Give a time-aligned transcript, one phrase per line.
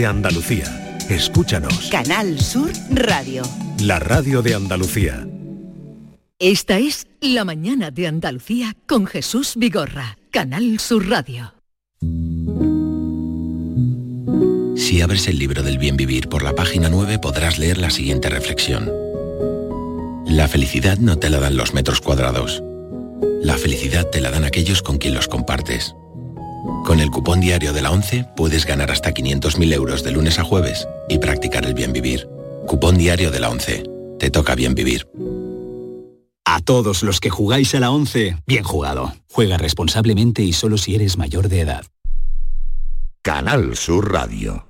[0.00, 0.96] de Andalucía.
[1.10, 1.90] Escúchanos.
[1.90, 3.42] Canal Sur Radio.
[3.82, 5.28] La radio de Andalucía.
[6.38, 10.16] Esta es La mañana de Andalucía con Jesús Vigorra.
[10.30, 11.52] Canal Sur Radio.
[14.74, 18.30] Si abres el libro del bien vivir por la página 9 podrás leer la siguiente
[18.30, 18.90] reflexión.
[20.24, 22.62] La felicidad no te la dan los metros cuadrados.
[23.42, 25.94] La felicidad te la dan aquellos con quien los compartes.
[26.84, 30.44] Con el cupón diario de la 11 puedes ganar hasta 500.000 euros de lunes a
[30.44, 32.28] jueves y practicar el bien vivir.
[32.66, 33.84] Cupón diario de la 11.
[34.18, 35.06] Te toca bien vivir.
[36.44, 39.12] A todos los que jugáis a la 11, bien jugado.
[39.30, 41.84] Juega responsablemente y solo si eres mayor de edad.
[43.22, 44.69] Canal Sur Radio.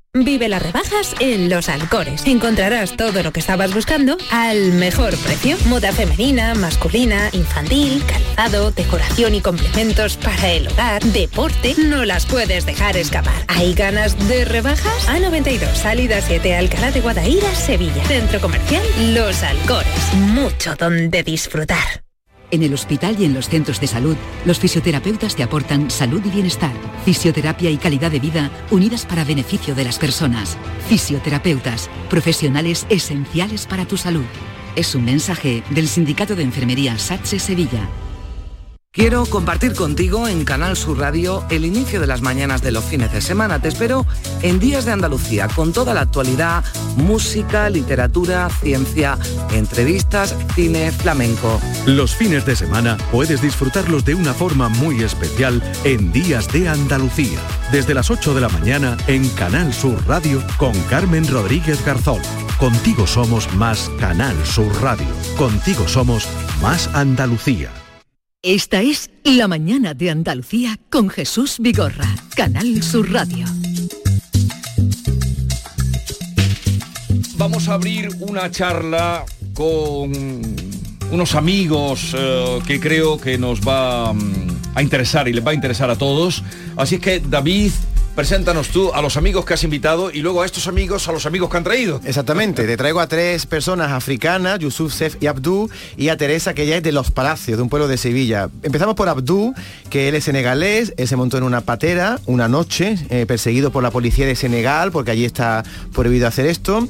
[0.13, 2.27] Vive las rebajas en Los Alcores.
[2.27, 5.55] Encontrarás todo lo que estabas buscando al mejor precio.
[5.67, 11.75] Moda femenina, masculina, infantil, calzado, decoración y complementos para el hogar, deporte.
[11.77, 13.45] No las puedes dejar escapar.
[13.47, 15.07] ¿Hay ganas de rebajas?
[15.07, 18.03] A92, salida 7, Alcalá de Guadaira, Sevilla.
[18.03, 20.13] Centro comercial Los Alcores.
[20.13, 22.03] Mucho donde disfrutar.
[22.51, 26.29] En el hospital y en los centros de salud, los fisioterapeutas te aportan salud y
[26.29, 26.73] bienestar,
[27.05, 30.57] fisioterapia y calidad de vida unidas para beneficio de las personas.
[30.89, 34.25] Fisioterapeutas, profesionales esenciales para tu salud.
[34.75, 37.89] Es un mensaje del Sindicato de Enfermería SATSE Sevilla.
[38.93, 43.13] Quiero compartir contigo en Canal Sur Radio el inicio de las mañanas de los fines
[43.13, 43.61] de semana.
[43.61, 44.05] Te espero
[44.41, 46.65] en Días de Andalucía con toda la actualidad,
[46.97, 49.17] música, literatura, ciencia,
[49.53, 51.61] entrevistas, cine, flamenco.
[51.85, 57.39] Los fines de semana puedes disfrutarlos de una forma muy especial en Días de Andalucía.
[57.71, 62.19] Desde las 8 de la mañana en Canal Sur Radio con Carmen Rodríguez Garzón.
[62.59, 65.07] Contigo somos más Canal Sur Radio.
[65.37, 66.27] Contigo somos
[66.61, 67.71] más Andalucía.
[68.43, 72.07] Esta es La mañana de Andalucía con Jesús Vigorra.
[72.35, 73.45] Canal Sur Radio.
[77.35, 80.11] Vamos a abrir una charla con
[81.11, 85.53] unos amigos eh, que creo que nos va mm, a interesar y les va a
[85.53, 86.43] interesar a todos.
[86.77, 87.71] Así es que David,
[88.15, 91.25] preséntanos tú a los amigos que has invitado y luego a estos amigos, a los
[91.25, 92.01] amigos que han traído.
[92.03, 96.63] Exactamente, te traigo a tres personas africanas, Yusuf, Sef y Abdú, y a Teresa, que
[96.63, 98.49] ella es de Los Palacios, de un pueblo de Sevilla.
[98.63, 99.53] Empezamos por Abdú,
[99.89, 103.83] que él es senegalés, él se montó en una patera una noche, eh, perseguido por
[103.83, 106.87] la policía de Senegal, porque allí está prohibido hacer esto.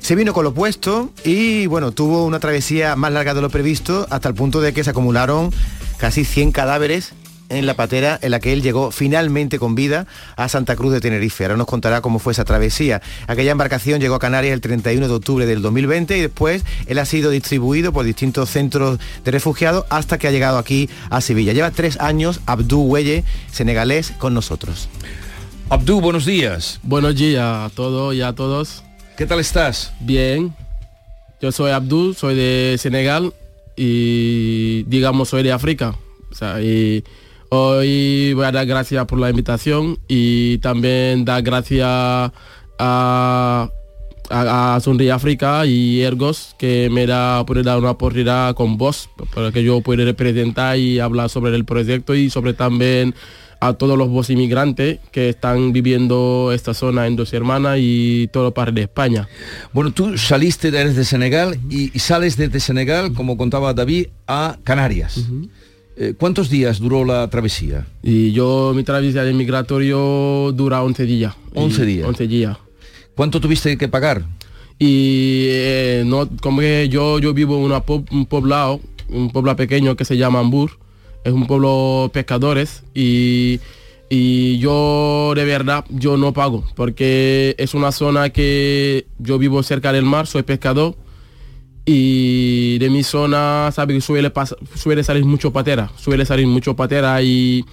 [0.00, 4.06] Se vino con lo puesto y bueno, tuvo una travesía más larga de lo previsto
[4.10, 5.50] hasta el punto de que se acumularon
[5.96, 7.14] casi 100 cadáveres
[7.54, 10.06] en la patera en la que él llegó finalmente con vida
[10.36, 11.44] a Santa Cruz de Tenerife.
[11.44, 13.00] Ahora nos contará cómo fue esa travesía.
[13.26, 17.04] Aquella embarcación llegó a Canarias el 31 de octubre del 2020 y después él ha
[17.04, 21.52] sido distribuido por distintos centros de refugiados hasta que ha llegado aquí a Sevilla.
[21.52, 24.88] Lleva tres años Abdú Huelle, senegalés, con nosotros.
[25.70, 26.80] Abdú, buenos días.
[26.82, 28.82] Buenos días a todos y a todos.
[29.16, 29.92] ¿Qué tal estás?
[30.00, 30.54] Bien.
[31.40, 33.32] Yo soy Abdul, soy de Senegal
[33.76, 35.94] y digamos soy de África.
[36.30, 37.04] O sea, y
[37.50, 42.32] hoy voy a dar gracias por la invitación y también dar gracias a,
[42.78, 43.68] a,
[44.30, 49.52] a Sonríe África y Ergos que me da puede dar una oportunidad con vos para
[49.52, 53.14] que yo pueda representar y hablar sobre el proyecto y sobre también
[53.60, 58.52] a todos los vos inmigrantes que están viviendo esta zona en Dos Hermanas y todo
[58.52, 59.26] parte de España.
[59.72, 65.26] Bueno, tú saliste desde Senegal y, y sales desde Senegal, como contaba David, a Canarias.
[65.96, 67.86] Eh, ¿Cuántos días duró la travesía?
[68.02, 71.34] Y yo, mi travesía de migratorio dura 11 días.
[71.54, 72.08] 11 Y- días.
[72.08, 72.56] 11 días.
[73.14, 74.24] ¿Cuánto tuviste que pagar?
[74.78, 79.94] Y eh, no, como que yo, yo vivo en po- un poblado, un pueblo pequeño
[79.96, 80.72] que se llama Ambur.
[81.22, 83.60] Es un pueblo pescadores y,
[84.10, 89.90] y yo de verdad yo no pago porque es una zona que yo vivo cerca
[89.92, 90.96] del mar, soy pescador
[91.86, 94.32] y de mi zona sabe que suele
[94.74, 97.64] suele salir mucho patera suele salir mucho patera y,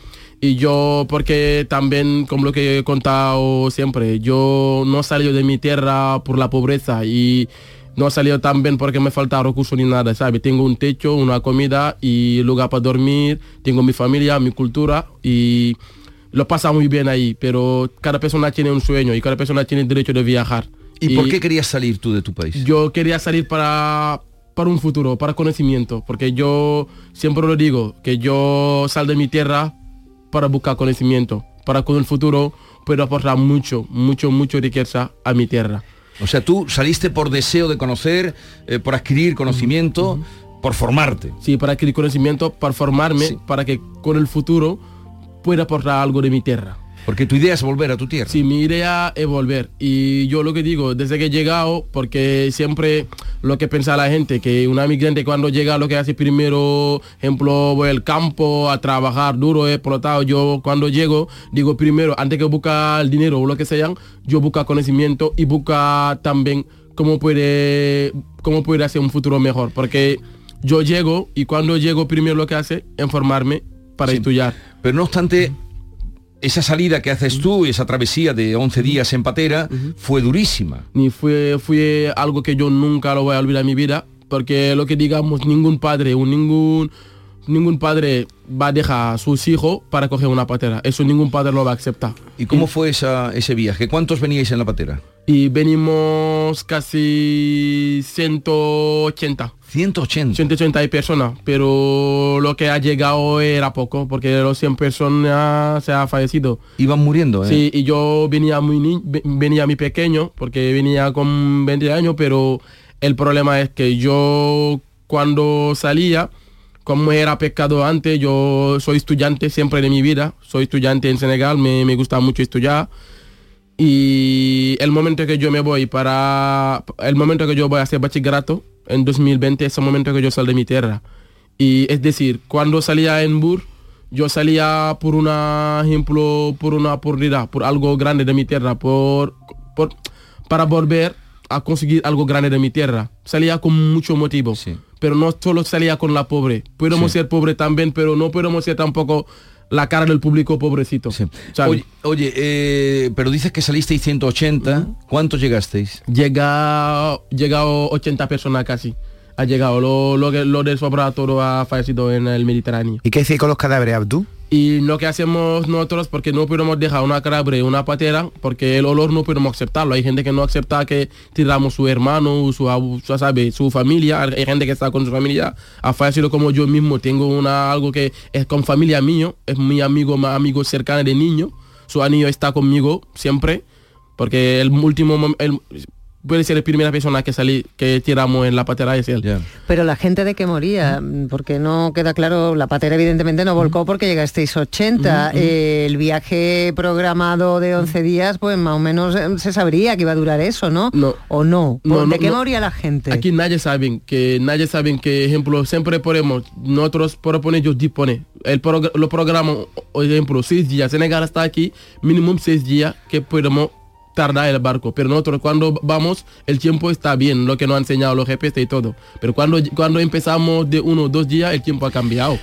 [0.41, 5.57] y yo porque también como lo que he contado siempre yo no salí de mi
[5.57, 7.47] tierra por la pobreza y
[7.95, 10.39] no he salido también porque me falta recursos ni nada, ¿sabe?
[10.39, 15.75] Tengo un techo, una comida y lugar para dormir, tengo mi familia, mi cultura y
[16.31, 19.83] lo pasa muy bien ahí, pero cada persona tiene un sueño y cada persona tiene
[19.83, 20.67] derecho de viajar.
[21.01, 22.63] ¿Y, por qué querías salir tú de tu país?
[22.63, 24.21] Yo quería salir para
[24.53, 29.27] para un futuro, para conocimiento, porque yo siempre lo digo, que yo sal de mi
[29.27, 29.73] tierra
[30.31, 32.53] para buscar conocimiento, para con el futuro
[32.85, 35.83] puedo aportar mucho, mucho, mucho riqueza a mi tierra.
[36.21, 38.35] O sea, tú saliste por deseo de conocer,
[38.67, 40.19] eh, por adquirir conocimiento,
[40.61, 41.33] por formarte.
[41.41, 44.79] Sí, para adquirir conocimiento, para formarme, para que con el futuro
[45.43, 46.77] pueda aportar algo de mi tierra.
[47.05, 48.29] Porque tu idea es volver a tu tierra.
[48.29, 49.69] Sí, mi idea es volver.
[49.79, 53.07] Y yo lo que digo, desde que he llegado, porque siempre
[53.41, 57.75] lo que piensa la gente, que una migrante cuando llega lo que hace primero, ejemplo,
[57.75, 60.23] voy al campo a trabajar duro, explotado.
[60.23, 63.93] Yo cuando llego, digo primero, antes que buscar el dinero o lo que sea,
[64.25, 66.65] yo busco conocimiento y busca también
[66.95, 69.71] cómo puede, cómo puede hacer un futuro mejor.
[69.73, 70.19] Porque
[70.61, 73.63] yo llego y cuando llego primero lo que hace, informarme
[73.95, 74.53] para estudiar.
[74.81, 75.51] Pero no obstante,
[76.41, 80.83] esa salida que haces tú, esa travesía de 11 días en patera, fue durísima.
[80.93, 84.75] Ni fue, fue algo que yo nunca lo voy a olvidar en mi vida, porque
[84.75, 86.91] lo que digamos, ningún padre o ningún,
[87.47, 90.81] ningún padre va a dejar a sus hijos para coger una patera.
[90.83, 92.13] Eso ningún padre lo va a aceptar.
[92.37, 93.87] ¿Y cómo fue esa, ese viaje?
[93.87, 95.01] ¿Cuántos veníais en la patera?
[95.27, 99.53] Y venimos casi 180.
[99.67, 100.35] 180.
[100.35, 106.07] 180 personas, pero lo que ha llegado era poco, porque los 100 personas se ha
[106.07, 106.59] fallecido.
[106.77, 107.47] Iban muriendo, ¿eh?
[107.47, 112.59] Sí, y yo venía muy ni venía muy pequeño, porque venía con 20 años, pero
[112.99, 116.29] el problema es que yo cuando salía,
[116.83, 121.57] como era pescado antes, yo soy estudiante siempre de mi vida, soy estudiante en Senegal,
[121.57, 122.89] me, me gusta mucho estudiar.
[123.77, 127.99] Y el momento que yo me voy para, el momento que yo voy a hacer
[127.99, 131.01] bachillerato, en 2020 es el momento que yo salí de mi tierra.
[131.57, 133.63] Y es decir, cuando salía en Bur,
[134.09, 139.35] yo salía por un ejemplo, por una oportunidad, por algo grande de mi tierra, por,
[139.75, 139.89] por,
[140.49, 141.15] para volver
[141.49, 143.09] a conseguir algo grande de mi tierra.
[143.23, 144.53] Salía con mucho motivo.
[145.01, 146.63] Pero no solo salía con la pobre.
[146.77, 147.17] Podemos Sí.
[147.17, 149.25] ser pobre también, pero no podemos ser tampoco
[149.71, 151.09] la cara del público pobrecito.
[151.67, 154.87] Oye, oye, eh, pero dices que salisteis 180.
[155.09, 156.03] ¿Cuántos llegasteis?
[156.05, 158.93] Llega, llegado 80 personas casi.
[159.37, 159.81] Ha llegado.
[159.81, 160.77] Lo, lo, que- lo del
[161.15, 162.99] todo ha fallecido en el Mediterráneo.
[163.01, 164.25] ¿Y qué hacéis con los cadáveres, Abdú?
[164.53, 168.77] Y lo que hacemos nosotros, porque no podemos dejar una cadáver y una patera, porque
[168.77, 169.93] el olor no podemos aceptarlo.
[169.95, 174.23] Hay gente que no acepta que tiramos su hermano, su, sabe, su familia.
[174.23, 175.55] Hay gente que está con su familia.
[175.81, 176.99] Ha fallecido como yo mismo.
[176.99, 179.37] Tengo una algo que es con familia mío.
[179.45, 181.51] Es mi amigo, más amigo cercano de niño.
[181.87, 183.63] Su anillo está conmigo siempre.
[184.17, 185.61] Porque el último el-
[186.25, 189.21] puede ser la primera persona que salí, que tiramos en la patera es él.
[189.67, 193.85] Pero la gente de qué moría, porque no queda claro, la patera evidentemente no volcó
[193.85, 195.31] porque llegasteis 80.
[195.33, 200.03] Eh, el viaje programado de 11 días, pues más o menos eh, se sabría que
[200.03, 200.89] iba a durar eso, ¿no?
[200.93, 201.15] No.
[201.27, 201.79] ¿O no?
[201.83, 202.37] No, ¿De no, qué no.
[202.37, 203.11] moría la gente?
[203.13, 208.61] Aquí nadie sabe que nadie sabe que ejemplo siempre ponemos nosotros proponemos ellos dispone el
[208.61, 209.53] progr- lo programa
[209.91, 213.69] por ejemplo seis días Senegal está aquí mínimo seis días que podemos
[214.13, 214.93] tardar el barco.
[214.93, 218.61] Pero nosotros cuando vamos el tiempo está bien lo que nos han enseñado los GPS
[218.61, 218.95] y todo.
[219.19, 222.37] Pero cuando cuando empezamos de uno o dos días el tiempo ha cambiado.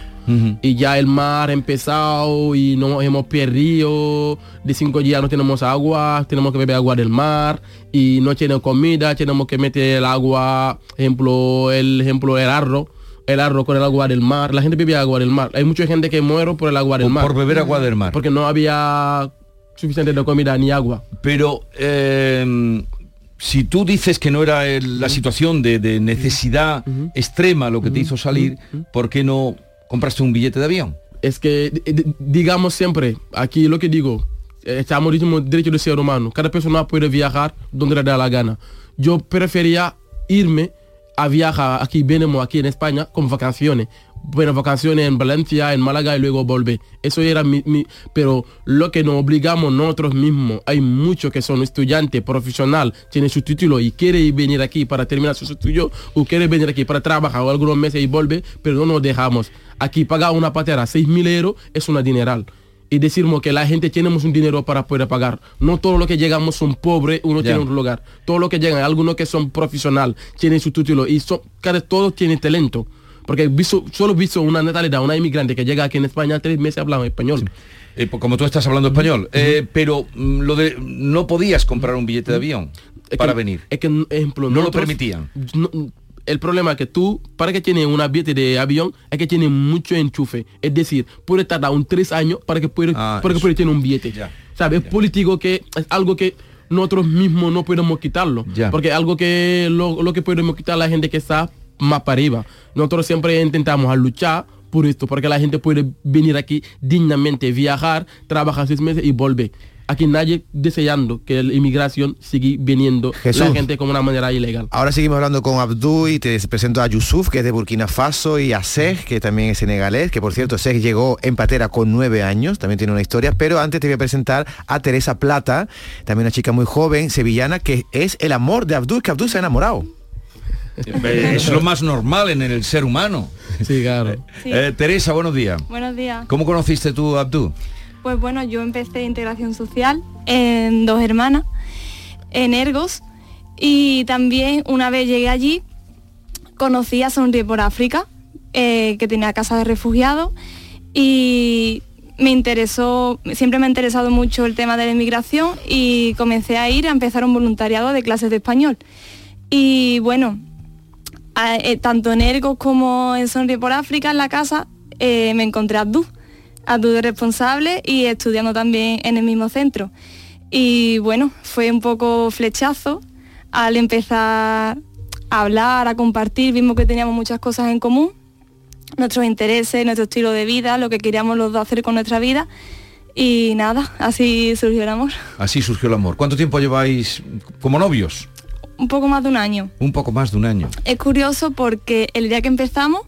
[0.61, 4.39] Y ya el mar ha empezado y nos hemos perdido.
[4.63, 7.63] De cinco días no tenemos agua tenemos que beber agua del mar.
[7.93, 12.89] Y no tenemos comida tenemos que meter el agua ejemplo el ejemplo el arroz
[13.29, 14.55] el arroz con el agua del mar.
[14.55, 15.51] La gente bebe agua del mar.
[15.55, 17.23] Hay mucha gente que muere por el agua del mar.
[17.25, 18.13] por beber agua del mar.
[18.13, 19.31] porque no había
[19.79, 21.03] suficiente de comida ni agua.
[21.23, 22.83] Pero eh,
[23.39, 27.91] si tú dices que no era el- la situación de, de necesidad extrema lo que
[27.91, 28.59] te hizo salir,
[28.93, 29.57] ¿por qué no
[29.89, 30.97] compraste un billete de avión?
[31.21, 34.25] es que di- di- digamos siempre, aquí lo que digo,
[34.63, 38.57] estamos mismo derecho del ser humano, cada persona puede viajar donde le da la gana.
[38.97, 39.97] Yo prefería
[40.29, 40.71] irme
[41.17, 43.89] a viajar aquí, venimos aquí en España con vacaciones.
[44.31, 46.81] Bueno, vacaciones en Valencia, en Málaga y luego volver.
[47.03, 51.63] Eso era mi, mi- Pero lo que nos obligamos nosotros mismos, hay muchos que son
[51.63, 56.47] estudiantes, profesional, tienen su título y quiere venir aquí para terminar su estudio o quiere
[56.47, 59.51] venir aquí para trabajar o algunos meses y volver, pero no nos dejamos.
[59.79, 62.45] Aquí pagar una patera 6 mil euros es una dineral
[62.91, 65.41] y decimos que la gente tenemos un dinero para poder pagar.
[65.59, 67.53] No todo lo que llegamos son pobres, uno Ya.
[67.55, 68.03] tiene un lugar.
[68.27, 72.15] Todo lo que llegan, algunos que son profesional, tienen su título y son, cada, todos
[72.15, 72.87] tienen talento.
[73.29, 76.79] Porque visto, solo visto una natalidad, una inmigrante que llega aquí en España, tres meses
[76.79, 77.49] hablando español.
[77.95, 81.95] Eh, pues como tú estás hablando español, eh, pero mm, lo de no podías comprar
[81.95, 82.71] un billete de avión
[83.19, 83.61] para venir.
[83.69, 85.31] Es que, ejemplo, No lo permitían.
[85.55, 85.71] no-
[86.25, 89.49] el problema es que tú, para que tienes una billete de avión, es que tiene
[89.49, 90.47] mucho enchufe.
[90.63, 93.43] Es decir, puede tardar un tres años para que pueda, Ah, para que eso.
[93.43, 94.13] pueda tener un billete.
[94.55, 94.83] ¿Sabes?
[94.83, 96.35] Es político que es algo que
[96.71, 98.45] nosotros mismos no podemos quitarlo.
[98.55, 98.71] Ya.
[98.71, 102.47] Porque algo que lo, lo que podemos quitar la gente que está más para arriba.
[102.75, 108.07] Nosotros siempre intentamos a luchar por esto, porque la gente puede venir aquí dignamente, viajar,
[108.27, 109.53] trabajar seis meses y volver.
[109.91, 113.41] Aquí nadie deseando que la inmigración siga viniendo Jesús.
[113.41, 114.69] la gente como una manera ilegal.
[114.71, 118.39] Ahora seguimos hablando con Abdú y te presento a Yusuf, que es de Burkina Faso,
[118.39, 121.91] y a Sej, que también es senegalés, que por cierto, Sej llegó en patera con
[121.91, 125.69] nueve años, también tiene una historia, pero antes te voy a presentar a Teresa Plata,
[126.05, 129.39] también una chica muy joven, sevillana, que es el amor de Abdú, que Abdú se
[129.39, 129.87] ha enamorado.
[130.87, 133.29] Es lo más normal en el ser humano.
[133.63, 134.25] Sí, claro.
[134.43, 134.51] Sí.
[134.53, 135.61] Eh, Teresa, buenos días.
[135.69, 136.27] Buenos días.
[136.27, 137.53] ¿Cómo conociste tú a Abdú?
[138.03, 141.45] Pues bueno, yo empecé integración social en Dos Hermanas,
[142.31, 143.03] en Ergos,
[143.59, 145.63] y también una vez llegué allí,
[146.57, 148.07] conocí a Sonríe por África,
[148.53, 150.33] eh, que tenía casa de refugiados,
[150.95, 151.83] y
[152.19, 156.71] me interesó, siempre me ha interesado mucho el tema de la inmigración y comencé a
[156.71, 158.79] ir a empezar un voluntariado de clases de español.
[159.51, 160.39] Y bueno,
[161.47, 164.67] eh, tanto en Ergos como en Sonríe por África, en la casa,
[164.99, 166.07] eh, me encontré a Abdú.
[166.67, 169.91] Abdú de responsable y estudiando también en el mismo centro.
[170.51, 173.01] Y bueno, fue un poco flechazo
[173.53, 174.79] al empezar
[175.31, 178.13] a hablar, a compartir, vimos que teníamos muchas cosas en común,
[178.97, 182.49] nuestros intereses, nuestro estilo de vida, lo que queríamos los dos hacer con nuestra vida.
[183.15, 185.11] Y nada, así surgió el amor.
[185.39, 186.17] Así surgió el amor.
[186.17, 187.23] ¿Cuánto tiempo lleváis
[187.61, 188.29] como novios?
[188.79, 189.71] Un poco más de un año.
[189.81, 190.69] Un poco más de un año.
[190.85, 193.03] Es curioso porque el día que empezamos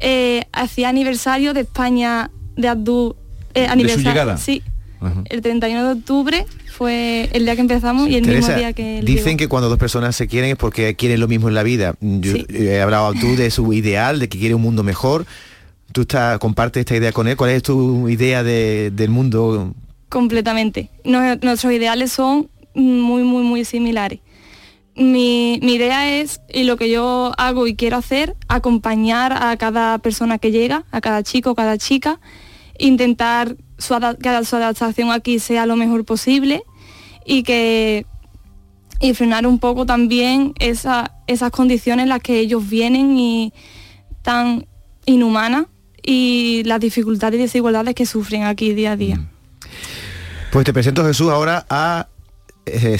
[0.00, 3.16] eh, hacía aniversario de España de Abdú.
[3.54, 4.36] eh, aniversario, llegada?
[4.36, 4.62] Sí.
[5.30, 6.46] El 31 de octubre
[6.76, 9.36] fue el día que empezamos y el Teresa, mismo día que dicen llegó.
[9.38, 11.94] que cuando dos personas se quieren es porque quieren lo mismo en la vida.
[12.00, 12.46] Yo Sí.
[12.50, 15.26] he hablado tú de su ideal, de que quiere un mundo mejor.
[15.90, 17.36] ¿Tú está, compartes esta idea con él?
[17.36, 19.74] ¿Cuál es tu idea de- del mundo?
[20.08, 20.90] completamente.
[21.04, 24.20] Nos- nuestros ideales son muy, muy, muy similares.
[24.94, 29.98] Mi, mi idea es, y lo que yo hago y quiero hacer, acompañar a cada
[29.98, 32.20] persona que llega, a cada chico, cada chica,
[32.78, 36.62] intentar su que su adaptación aquí sea lo mejor posible
[37.24, 38.06] y que
[39.14, 43.52] frenar un poco también esa- esas condiciones en las que ellos vienen y
[44.22, 44.66] tan
[45.06, 45.66] inhumanas
[46.04, 49.20] y las dificultades y desigualdades que sufren aquí día a día.
[50.52, 52.08] Pues te presento Jesús ahora a
[52.66, 52.98] eh.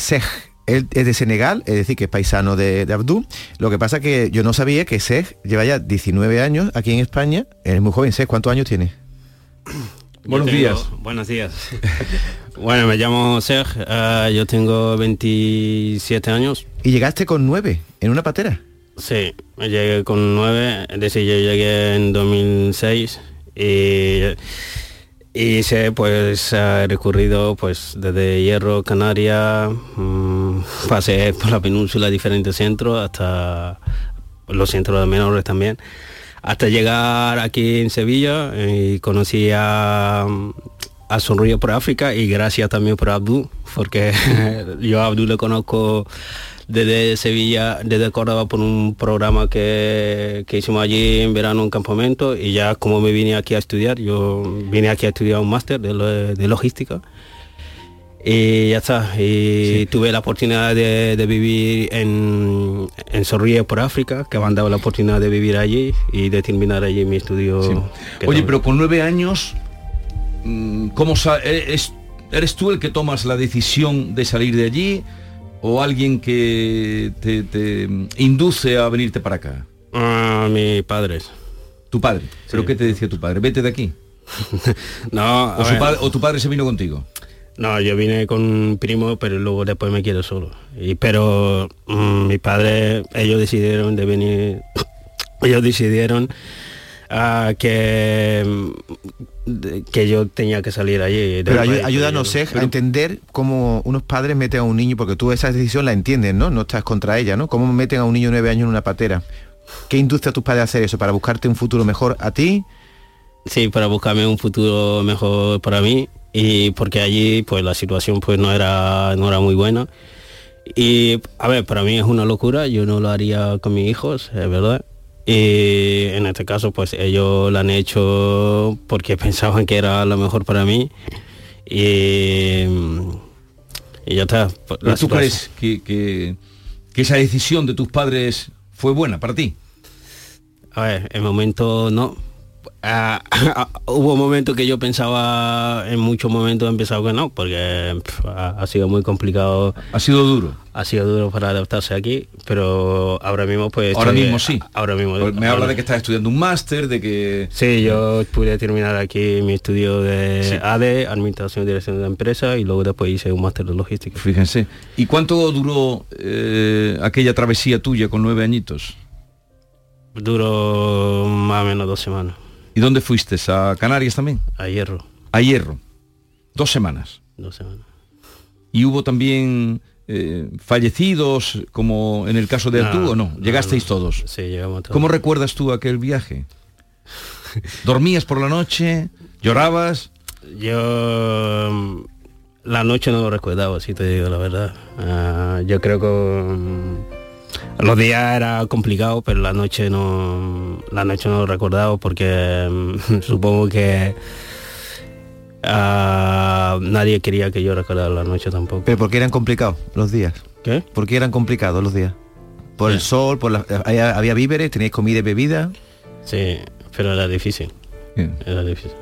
[0.67, 3.27] Él es de Senegal, es decir, que es paisano de, de Abdú.
[3.59, 7.01] Lo que pasa que yo no sabía que Sej lleva ya 19 años aquí en
[7.01, 7.47] España.
[7.65, 8.13] Es muy joven.
[8.13, 8.93] Sej, ¿cuántos años tiene?
[10.25, 10.87] Buenos tengo- días.
[11.01, 11.53] Buenos días.
[12.57, 16.67] bueno, me llamo Serg, eh, yo tengo 27 años.
[16.85, 18.61] Y llegaste con 9 en una patera.
[18.97, 23.21] Sí, llegué con 9, es decir, yo llegué en 2006
[23.57, 24.21] y,
[25.35, 32.57] y sé, pues, he recorrido pues desde Hierro, Canarias, mm, pasé por la península, diferentes
[32.57, 33.79] centros, hasta
[34.49, 35.79] los centros de menores también
[36.43, 40.27] hasta llegar aquí en Sevilla y conocí a,
[41.09, 44.13] a Sonrío por África y gracias también por Abdú, porque
[44.81, 46.07] yo a Abdú le conozco
[46.73, 52.37] desde Sevilla, desde Córdoba por un programa que, que hicimos allí en verano en campamento
[52.37, 55.79] y ya como me vine aquí a estudiar, yo vine aquí a estudiar un máster
[55.81, 57.03] de, lo- de logística
[58.25, 59.13] y ya está.
[59.19, 64.55] Y tuve la oportunidad de, de vivir en, en Sonríe por África, que me han
[64.55, 67.61] dado la oportunidad de vivir allí y de terminar allí mi estudio.
[68.27, 69.55] Oye, pero con nueve años,
[70.45, 71.15] mm, ¿cómo
[71.45, 71.93] eres,
[72.31, 75.03] ¿eres tú el que tomas la decisión de salir de allí
[75.63, 77.89] o alguien que te, te
[78.19, 79.67] induce a venirte para acá?
[79.93, 81.31] Ah, mis padres.
[81.91, 82.25] ¿Tu padre?
[82.51, 83.41] ¿Pero qué te decía tu padre?
[83.41, 83.93] Vete de aquí.
[85.13, 85.79] no, a o, su ver.
[85.79, 87.05] padre- o tu padre se vino contigo.
[87.59, 90.51] No, yo vine con un primo, pero luego después me quedo solo.
[90.79, 94.63] Y, pero mm, mis padres, ellos decidieron de venir,
[95.43, 96.31] ellos decidieron
[97.59, 98.43] que,
[99.47, 101.43] mm, que yo tenía que salir allí.
[101.45, 105.33] Pero país, ayúdanos, pero- a entender cómo unos padres meten a un niño, porque tú
[105.33, 106.51] esa decisión la entiendes, ¿no?
[106.51, 107.49] No estás contra ella, ¿no?
[107.49, 109.23] ¿Cómo meten a un niño de nueve años en una patera?
[109.89, 110.99] ¿Qué induce a tus padres a hacer eso?
[110.99, 112.65] ¿Para buscarte un futuro mejor a ti?
[113.47, 118.39] Sí, para buscarme un futuro mejor para mí y porque allí pues la situación pues
[118.39, 119.89] no era no era muy buena.
[120.77, 124.31] Y a ver, para mí es una locura, yo no lo haría con mis hijos,
[124.35, 124.85] es verdad.
[125.25, 130.45] Y en este caso pues ellos lo han hecho porque pensaban que era lo mejor
[130.45, 130.91] para mí.
[131.65, 132.65] Y,
[134.07, 134.49] y ya está.
[134.67, 136.37] pues, ¿Pero la tú crees que, que-
[136.93, 139.55] que esa decisión de tus padres fue buena para ti?
[140.73, 142.17] A ver, en momento no,
[142.85, 143.23] Ah,
[143.87, 147.97] hubo momentos que yo pensaba, en muchos momentos he empezado que no, porque
[148.27, 149.75] ha, sido muy complicado.
[149.93, 150.55] Ha sido duro.
[150.73, 153.95] Ha sido duro para adaptarse aquí, pero ahora mismo pues...
[153.95, 154.59] Ahora estoy- mismo sí.
[154.73, 155.19] Ahora mismo.
[155.19, 157.49] Pues me habla de que estás estudiando un máster, de que...
[157.53, 160.55] Sí, yo pude terminar aquí mi estudio de Sí.
[160.61, 164.19] ADE, Administración y Dirección de la Empresa, y luego después hice un máster de logística.
[164.19, 164.67] Fíjense.
[164.97, 168.97] ¿Y cuánto duró eh, aquella travesía tuya con nueve añitos?
[170.15, 172.35] Duró más o menos dos semanas.
[172.75, 173.37] ¿Y dónde fuiste?
[173.49, 174.41] ¿A Canarias también?
[174.57, 175.79] A Hierro, A Hierro.
[176.55, 177.21] Dos semanas.
[177.37, 177.87] dos semanas.
[178.73, 183.37] ¿Y hubo también eh, fallecidos, como en el caso de No, Artú, o no?
[183.39, 183.89] ¿Llegasteis no.
[183.89, 184.23] todos?
[184.27, 184.93] Sí, llegamos todos.
[184.93, 186.47] ¿Cómo recuerdas tú aquel viaje?
[187.85, 189.11] ¿Dormías por la noche?
[189.43, 190.11] ¿Llorabas?
[190.59, 192.05] Yo mm,
[192.65, 194.75] la noche no lo recordaba, si te digo la verdad.
[194.99, 196.97] Ah, yo creo que mm,
[197.79, 203.21] los días era complicado, pero la noche no la noche no lo recordaba porque mm,
[203.23, 204.15] supongo que
[205.63, 208.83] ah, nadie quería que yo recordara la noche tampoco.
[208.85, 210.35] ¿Pero por qué eran complicados los días?
[210.63, 210.83] ¿Qué?
[210.93, 212.13] ¿Por qué eran complicados los días?
[212.77, 213.39] ¿Por el sol?
[213.39, 214.71] por la- había, había víveres?
[214.71, 215.71] ¿Teníais comida y bebida?
[216.25, 216.59] Sí,
[216.97, 217.73] pero era difícil.
[218.17, 218.93] Era difícil.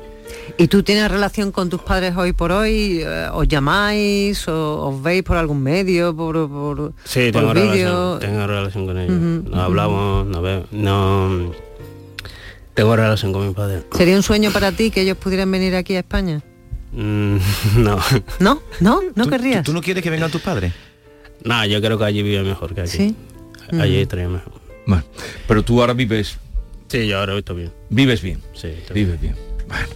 [0.57, 3.01] ¿Y tú tienes relación con tus padres hoy por hoy?
[3.03, 4.47] Eh, ¿Os llamáis?
[4.47, 6.15] O, ¿Os veis por algún medio?
[6.15, 8.17] ¿Por, por, Sí, por tengo vídeo?
[8.17, 9.43] relación, tengo relación con ellos.
[9.49, 11.51] No hablamos, no veo, no
[12.73, 13.83] tengo relación con mi padre.
[13.93, 16.41] ¿Sería un sueño para ti que ellos pudieran venir aquí a España?
[16.93, 17.37] Mm,
[17.77, 17.99] no.
[18.39, 18.61] ¿No?
[18.79, 19.01] ¿No?
[19.15, 19.63] ¿No querrías?
[19.63, 20.73] ¿Tú no quieres que vengan tus padres?
[21.43, 22.89] No, yo creo que allí vive mejor que aquí.
[22.91, 23.15] Sí.
[23.79, 24.01] Allí Mm.
[24.01, 24.53] estaría mejor.
[24.85, 25.03] Bueno,
[25.47, 26.37] pero tú ahora vives...
[26.87, 27.71] Sí, yo ahora estoy bien.
[27.89, 28.41] Vives bien.
[28.53, 29.35] Sí, estoy Vives bien.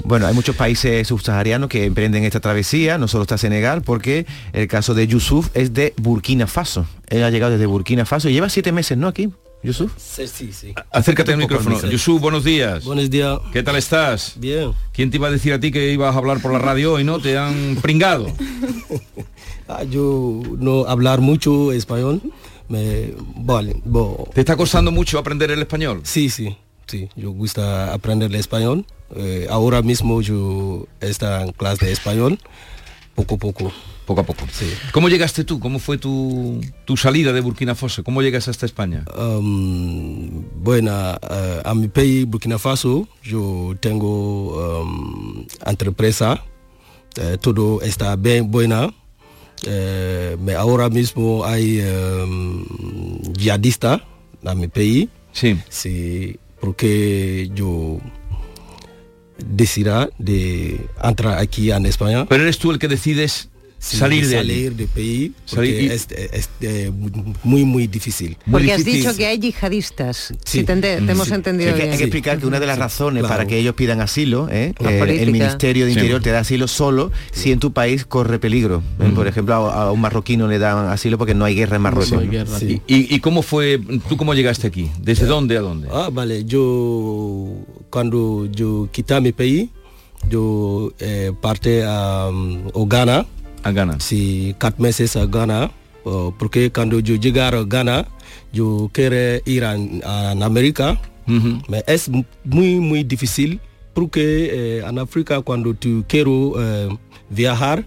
[0.03, 4.67] Bueno, hay muchos países subsaharianos que emprenden esta travesía, no solo está Senegal, porque el
[4.67, 6.85] caso de Yusuf es de Burkina Faso.
[7.09, 9.07] Él ha llegado desde Burkina Faso y lleva siete meses, ¿no?
[9.07, 9.29] Aquí,
[9.63, 9.91] Yusuf.
[9.97, 10.73] Sí, sí, sí.
[10.91, 11.79] Acércate al micrófono.
[11.89, 12.83] Yusuf, buenos días.
[12.85, 13.39] Buenos días.
[13.51, 14.33] ¿Qué tal estás?
[14.37, 14.71] Bien.
[14.93, 17.03] ¿Quién te iba a decir a ti que ibas a hablar por la radio hoy,
[17.03, 17.19] no?
[17.19, 18.27] Te han pringado.
[19.67, 22.21] Ah, yo no hablar mucho español.
[22.69, 26.01] Me, vale, bo- ¿Te está costando mucho aprender el español?
[26.03, 26.55] Sí, sí,
[26.87, 27.09] sí.
[27.15, 28.85] Yo gusta aprender el español.
[29.15, 32.39] Eh, ahora mismo yo está en clase de español.
[33.15, 33.71] Poco a poco.
[34.05, 34.45] Poco a poco.
[34.91, 35.59] ¿Cómo llegaste tú?
[35.59, 38.03] ¿Cómo fue tu, tu salida de Burkina Faso?
[38.03, 39.03] ¿Cómo llegas hasta España?
[39.17, 40.91] Um, bueno,
[41.29, 46.43] eh, a mi país, Burkina Faso, yo tengo um, empresa.
[47.15, 48.93] Eh, todo está bien buena.
[49.65, 52.63] Eh, me ahora mismo hay um,
[53.33, 54.05] yihadista
[54.43, 55.07] en mi país.
[55.31, 55.57] Sí.
[55.69, 57.99] Sí, porque yo
[59.37, 62.25] decidirá de entrar aquí en España.
[62.25, 64.49] Pero eres tú el que decides Sí, salir de allí.
[64.49, 66.91] salir del país porque Salir y- es, es, eh,
[67.43, 70.33] muy muy difícil Porque has dicho que hay yihadistas.
[70.43, 71.97] Si te, hemos entendido Hay que, hay bien.
[71.99, 73.35] que explicar que una de las razones claro.
[73.35, 74.73] para que ellos pidan asilo, ¿eh?
[74.79, 75.99] Eh, el Ministerio de Sí.
[75.99, 78.81] Interior te da asilo solo si en tu país corre peligro.
[78.99, 79.11] ¿eh?
[79.13, 82.13] Por ejemplo, a, a un marroquino le dan asilo porque no hay guerra en Marruecos.
[82.13, 82.31] No hay ¿no?
[82.31, 82.81] guerra Sí.
[82.87, 84.89] ¿Y, y- cómo fue, tú cómo llegaste aquí?
[84.99, 85.89] ¿Desde dónde a dónde?
[85.91, 87.53] Ah, vale, yo
[87.91, 89.69] cuando yo quité mi país,
[90.29, 93.25] yo eh, parte a, um, a Ghana.
[93.65, 93.97] A Ghana.
[93.99, 95.71] Sí, cuatro meses a Ghana,
[96.05, 98.05] uh, porque cuando yo llegar a Ghana,
[98.53, 99.73] yo quiero ir a,
[100.05, 101.61] a América, Ujú.
[101.67, 102.09] pero es
[102.43, 103.59] muy muy difícil
[103.93, 104.21] porque
[104.53, 106.89] eh, en África cuando tú quiero eh,
[107.29, 107.83] viajar,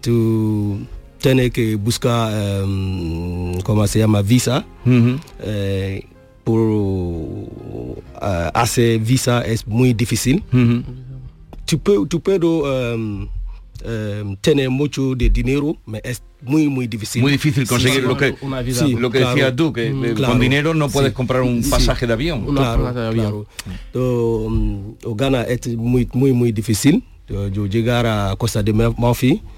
[0.00, 0.78] tú
[1.20, 4.22] tienes que buscar, um, ¿cómo se llama?
[4.22, 4.64] Visa.
[4.86, 5.18] Ujú.
[5.42, 6.06] Eh,
[6.44, 8.00] por uh,
[8.54, 10.42] hacer visa es muy difícil.
[10.52, 10.82] Ujú.
[11.66, 13.26] Tú, pu- tú puedes um,
[13.84, 17.22] um, tener mucho de dinero, pero es muy muy difícil.
[17.22, 18.84] Muy difícil conseguir Sí, lo que, una vida.
[18.84, 19.34] Sí, lo que claro.
[19.34, 20.32] decías tú, que eh, Claro.
[20.32, 21.14] con dinero no puedes Sí.
[21.14, 21.70] comprar un Sí.
[21.70, 22.44] pasaje de avión.
[22.46, 23.24] Una claro, plaza de avión.
[23.24, 23.46] claro.
[23.92, 27.04] So, um, o Ghana es muy muy muy difícil.
[27.28, 28.72] Yo, yo llegar a Costa de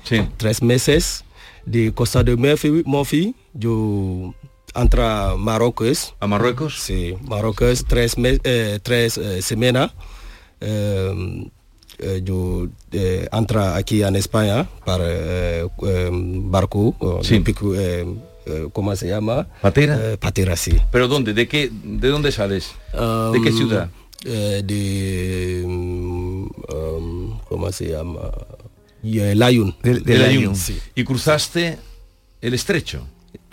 [0.04, 0.20] Sí.
[0.37, 1.24] tres meses.
[1.66, 4.35] De Costa de Marfil, Marfil, yo
[4.74, 6.14] entra a Marruecos.
[6.18, 6.80] ¿A Marruecos?
[6.80, 9.92] Sí, Marruecos tres mes, eh, tres eh, semanas.
[10.61, 11.48] Eh,
[12.00, 17.40] eh, yo eh, entra aquí en España para eh, eh, barco, Sí.
[17.40, 18.06] pico, eh,
[18.46, 19.46] eh, ¿cómo se llama?
[19.60, 20.16] ¿Patera?
[20.18, 20.76] Patera, sí.
[20.90, 21.34] ¿Pero dónde?
[21.34, 22.70] ¿De qué, de dónde sales?
[22.92, 23.90] ¿De qué Um, ciudad?
[24.22, 28.20] de um, um, ¿cómo se llama?
[29.02, 29.74] Y, eh, Lyon.
[29.82, 30.42] De, de De la Layún.
[30.44, 30.56] Yun.
[30.56, 30.78] Sí.
[30.94, 31.78] Y cruzaste
[32.40, 33.02] el estrecho.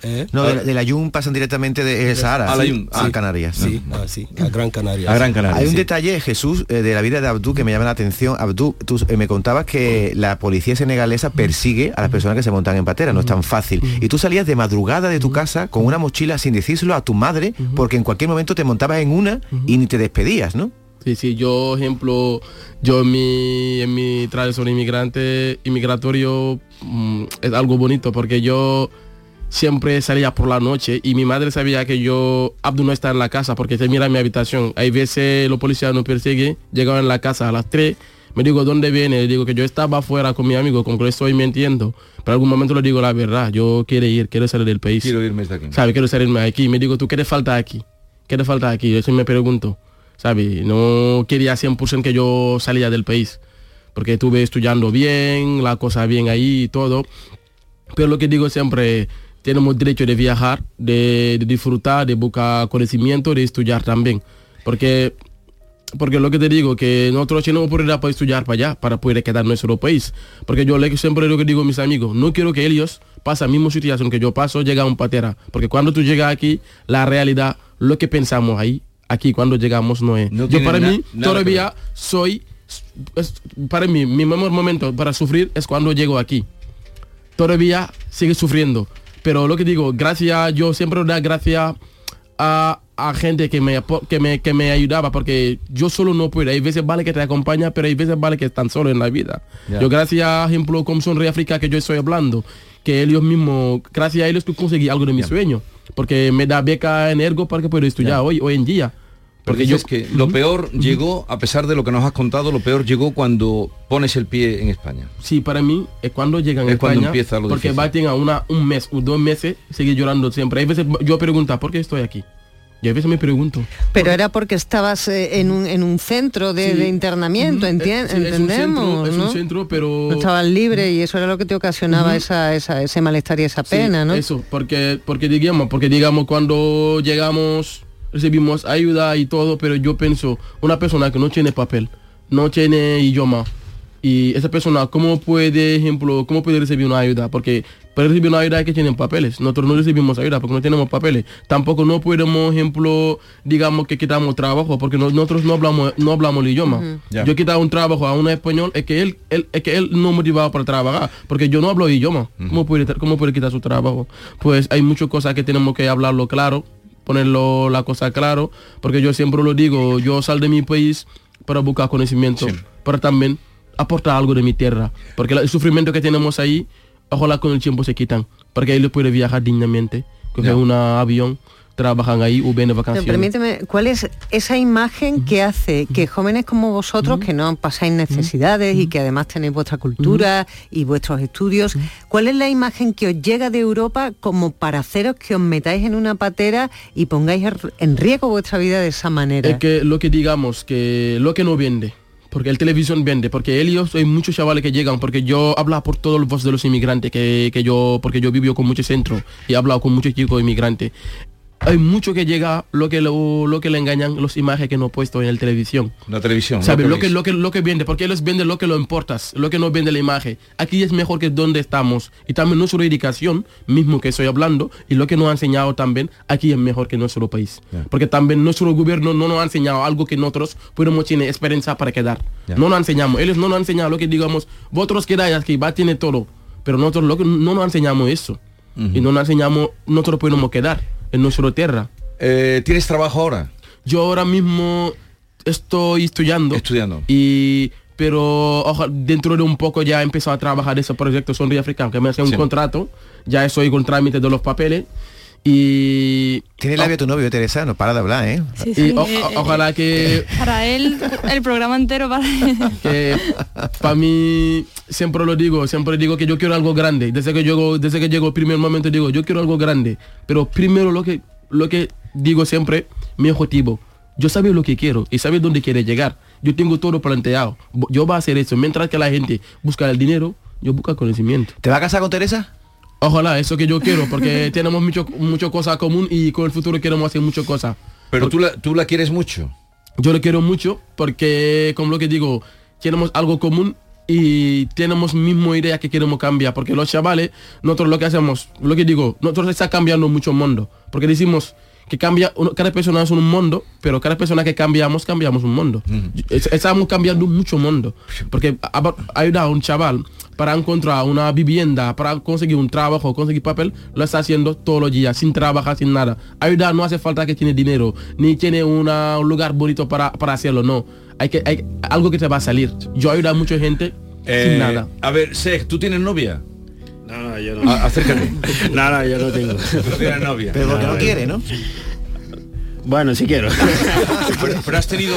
[0.03, 0.27] ¿Eh?
[0.31, 3.11] No, de, la- de la Yun pasan directamente de Sahara A la Yun, a sí.
[3.11, 3.55] Canarias.
[3.55, 3.95] Sí, ¿no?
[3.95, 5.11] ah, sí, a Gran Canaria.
[5.11, 5.33] A Gran.
[5.33, 5.57] Canaria.
[5.57, 8.35] Hay un detalle, Jesús, eh, de la vida de Abdú que me llama la atención.
[8.39, 12.51] Abdú, tú eh, me contabas que la policía senegalesa persigue a las personas que se
[12.51, 13.81] montan en patera, no es tan fácil.
[14.01, 17.13] Y tú salías de madrugada de tu casa con una mochila sin decírselo a tu
[17.13, 20.71] madre, porque en cualquier momento te montabas en una y ni te despedías, ¿no?
[21.03, 22.41] Sí, sí, yo, ejemplo,
[22.81, 24.27] yo en mi, en mi
[24.67, 28.89] inmigrante, inmigratorio, mm, es algo bonito porque yo
[29.49, 33.19] siempre salía por la noche y mi madre sabía que yo, Abdu no está en
[33.19, 34.73] la casa porque se mira mi habitación.
[34.75, 37.95] Hay veces los policías nos persiguen, llegaban en la casa a las 3,
[38.37, 39.21] me digo, ¿dónde viene?
[39.21, 41.95] Le digo que yo estaba afuera con mi amigo, con que le estoy mintiendo.
[42.23, 45.01] Pero algún momento le digo la verdad, yo quiero ir, quiero salir del país.
[45.01, 45.65] Quiero irme de aquí.
[45.71, 45.91] ¿Sabe?
[45.91, 46.69] Quiero salirme de aquí.
[46.69, 47.81] Me digo, ¿tú qué te falta aquí?
[48.27, 48.95] ¿Qué te falta aquí?
[48.95, 49.79] Eso me pregunto.
[50.17, 50.61] ¿Sabe?
[50.63, 53.39] No quería 100% que yo salía del país.
[53.95, 57.05] Porque estuve estudiando bien, la cosa bien ahí y todo.
[57.95, 59.07] Pero lo que digo siempre,
[59.47, 64.21] tenemos derecho de viajar, de, de disfrutar, de buscar conocimiento, de estudiar también.
[64.65, 65.13] Porque
[65.97, 69.23] porque lo que te digo, que nosotros tenemos oportunidad para estudiar para allá, para poder
[69.23, 70.13] quedar en nuestro país.
[70.45, 73.47] Porque yo le, siempre lo que digo a mis amigos, no quiero que ellos pasen
[73.47, 75.37] la misma situación que yo paso, llega a un patera.
[75.49, 80.17] Porque cuando tú llegas aquí, la realidad, lo que pensamos ahí, aquí cuando llegamos no
[80.17, 80.29] es.
[80.29, 82.41] yo tiene para mí todavía soy,
[83.15, 83.33] es-
[83.69, 86.43] para mí, mi mejor momento para sufrir es cuando llego aquí
[87.37, 88.87] todavía sigue sufriendo.
[89.27, 91.75] Pero lo que digo, gracias, yo siempre doy gracias
[92.37, 96.49] a, a gente que me, que, me, que me ayudaba, porque yo solo no puedo.
[96.49, 99.09] Hay veces vale que te acompaña, pero hay veces vale que están solo en la
[99.09, 99.41] vida.
[99.81, 102.45] Yo gracias a ejemplo como Sonríe África que yo estoy hablando,
[102.85, 105.61] que ellos mismos, gracias a ellos que conseguí algo de mi sueño,
[105.93, 108.93] porque me da beca en Ergo para que pueda estudiar hoy, hoy en día.
[109.47, 112.51] Porque yo es que lo peor llegó, a pesar de lo que nos has contado,
[112.51, 115.07] lo peor llegó cuando pones el pie en España.
[115.23, 117.79] Sí, para mí es cuando llegan a Es cuando España, empieza lo porque difícil.
[117.79, 120.59] va a tener una, un mes o dos meses, sigue llorando siempre.
[120.59, 122.23] Hay veces yo pregunto, ¿por qué estoy aquí?
[122.79, 123.63] Y a veces me pregunto.
[123.91, 126.77] Pero era porque estabas eh, en, un, en un centro de, Sí.
[126.77, 130.91] de internamiento, Eh, sí, es un entendemos, centro, es un centro, pero- No estabas libre
[130.91, 134.05] y eso era lo que te ocasionaba esa, esa- ese malestar y esa Sí, pena,
[134.05, 134.13] ¿no?
[134.13, 137.81] Eso, porque, porque digamos, porque digamos cuando llegamos,
[138.13, 141.89] recibimos ayuda y todo, pero yo pienso, una persona que no tiene papel,
[142.29, 143.43] no tiene idioma,
[144.01, 147.29] y esa persona, ¿cómo puede, ejemplo, cómo puede recibir una ayuda?
[147.29, 147.65] Porque
[147.95, 149.39] para recibir una ayuda hay que tener papeles.
[149.41, 151.25] Nosotros no recibimos ayuda porque no tenemos papeles.
[151.47, 156.45] Tampoco no podemos, ejemplo, digamos que quitamos trabajo porque no- nosotros no hablamos, no hablamos
[156.45, 156.79] el idioma.
[157.25, 159.89] Yo he quitado un trabajo a un español, es que él, él- es que él
[159.91, 162.29] no motivado para trabajar, porque yo no hablo idioma.
[162.37, 164.07] ¿Cómo, puede, ¿Cómo puede quitar su trabajo?
[164.39, 166.63] Pues hay muchas cosas que tenemos que hablarlo claro,
[167.07, 171.07] ponerlo la cosa claro, porque yo siempre lo digo, yo sal de mi país
[171.45, 172.45] para buscar conocimiento,
[172.83, 173.39] pero también
[173.77, 176.67] aportar algo de mi tierra, porque el sufrimiento que tenemos ahí,
[177.07, 181.39] ojalá con el tiempo se quitan, porque ahí le puede viajar dignamente, coger un avión,
[181.77, 183.05] trabajan ahí o ven Pero vacaciones.
[183.05, 188.75] permíteme, ¿cuál es esa imagen que hace que jóvenes como vosotros, que no pasáis necesidades
[188.75, 191.77] y que además tenéis vuestra cultura y vuestros estudios,
[192.09, 195.85] cuál es la imagen que os llega de Europa como para haceros que os metáis
[195.85, 197.45] en una patera y pongáis
[197.77, 199.47] en riesgo vuestra vida de esa manera?
[199.47, 201.93] Es que lo que digamos, que lo que no vende,
[202.29, 205.97] porque el televisión vende, porque ellos hay muchos chavales que llegan, porque yo hablo por
[205.97, 209.23] todos los voz de los inmigrantes, que, que yo, porque yo vivo con muchos centros
[209.47, 210.91] y he hablado con muchos chicos inmigrantes.
[211.59, 214.85] Hay mucho que llega lo que lo, lo que le engañan los imágenes que no
[214.85, 215.91] he puesto en la televisión.
[216.07, 216.63] La televisión.
[216.63, 216.85] ¿Sabes?
[216.85, 219.33] lo Lo que lo, que, lo que vende, porque ellos venden lo que lo importas,
[219.35, 220.37] lo que no vende la imagen.
[220.57, 222.11] Aquí es mejor que donde estamos.
[222.27, 226.09] Y también nuestra educación, mismo que estoy hablando, y lo que nos ha enseñado también,
[226.27, 227.61] aquí es mejor que nuestro país.
[227.89, 231.91] Porque también nuestro gobierno no nos ha enseñado algo que nosotros podemos tener esperanza para
[231.91, 232.23] quedar.
[232.55, 233.19] No nos enseñamos.
[233.19, 236.27] Ellos no nos han enseñado lo que digamos, vosotros quedáis aquí, va a tener todo.
[236.63, 238.39] Pero nosotros lo que no nos enseñamos eso.
[238.75, 241.89] Y no nos enseñamos, nosotros podemos quedar en nuestra tierra.
[242.19, 243.51] Eh, ¿Tienes trabajo ahora?
[243.85, 244.91] Yo ahora mismo
[245.45, 246.55] estoy estudiando.
[246.55, 247.01] Estudiando.
[247.07, 251.89] Y pero dentro de un poco ya he empezado a trabajar ese proyecto Sonríe Africano,
[251.89, 252.35] que me hace un Sí.
[252.35, 252.89] contrato.
[253.25, 254.85] Ya estoy con trámite de los papeles.
[255.43, 256.41] Y...
[256.59, 258.43] Tiene labio tu novio, Teresa, no para de hablar, ¿eh?
[258.55, 260.99] Sí, y sí, o- eh, o- ojalá que Para él,
[261.31, 262.23] el programa entero para
[262.83, 263.15] que
[263.79, 267.11] para mí siempre lo digo, siempre digo que yo quiero algo grande.
[267.11, 269.97] Desde que llego, desde que llego el primer momento digo, yo quiero algo grande.
[270.25, 273.79] Pero primero lo que lo que digo siempre, mi objetivo.
[274.19, 276.17] Yo sabía lo que quiero y sabía dónde quiere llegar.
[276.41, 277.55] Yo tengo todo planteado.
[277.89, 278.57] Yo voy a hacer eso.
[278.57, 281.53] Mientras que la gente busca el dinero, yo busco el conocimiento.
[281.61, 282.51] ¿Te va a casar con Teresa?
[282.99, 286.79] Ojalá, eso que yo quiero, porque tenemos mucho, mucho cosas común y con el futuro
[286.81, 287.75] queremos hacer muchas cosas.
[288.09, 289.51] Pero tú la, tú la quieres mucho.
[289.97, 292.41] Yo lo quiero mucho porque, como lo que digo,
[292.81, 293.75] tenemos algo común
[294.07, 296.53] y tenemos misma idea que queremos cambiar.
[296.53, 297.31] Porque los chavales,
[297.61, 300.69] nosotros lo que hacemos, lo que digo, nosotros está cambiando mucho el mundo.
[300.91, 301.55] Porque decimos
[301.89, 305.81] que cambia, cada persona es un mundo, pero cada persona que cambiamos, cambiamos un mundo.
[306.29, 307.95] Es- Estamos cambiando mucho mundo.
[308.29, 310.03] Porque ha- ayuda a un chaval
[310.37, 314.91] para encontrar una vivienda, para conseguir un trabajo, conseguir papel, lo está haciendo todos los
[314.91, 316.17] días, sin trabajar, sin nada.
[316.39, 320.33] Ayuda no hace falta que tiene dinero, ni tiene una- un lugar bonito para, para
[320.33, 320.85] hacerlo, no.
[321.19, 322.71] Hay que, hay algo que te va a salir.
[322.95, 323.91] Yo ayudo a mucha gente
[324.25, 324.87] Eh, sin nada.
[325.01, 326.41] A ver, Sej, ¿tú tienes novia?
[327.07, 327.71] No, no, yo no.
[327.71, 328.31] A- acércate.
[328.73, 329.53] no, no, yo no tengo.
[329.53, 330.51] Tú tienes novia.
[330.53, 331.41] Pero porque no quiere, ¿no?
[332.87, 333.49] Bueno, si quiero.
[334.41, 335.15] Pero, pero has tenido,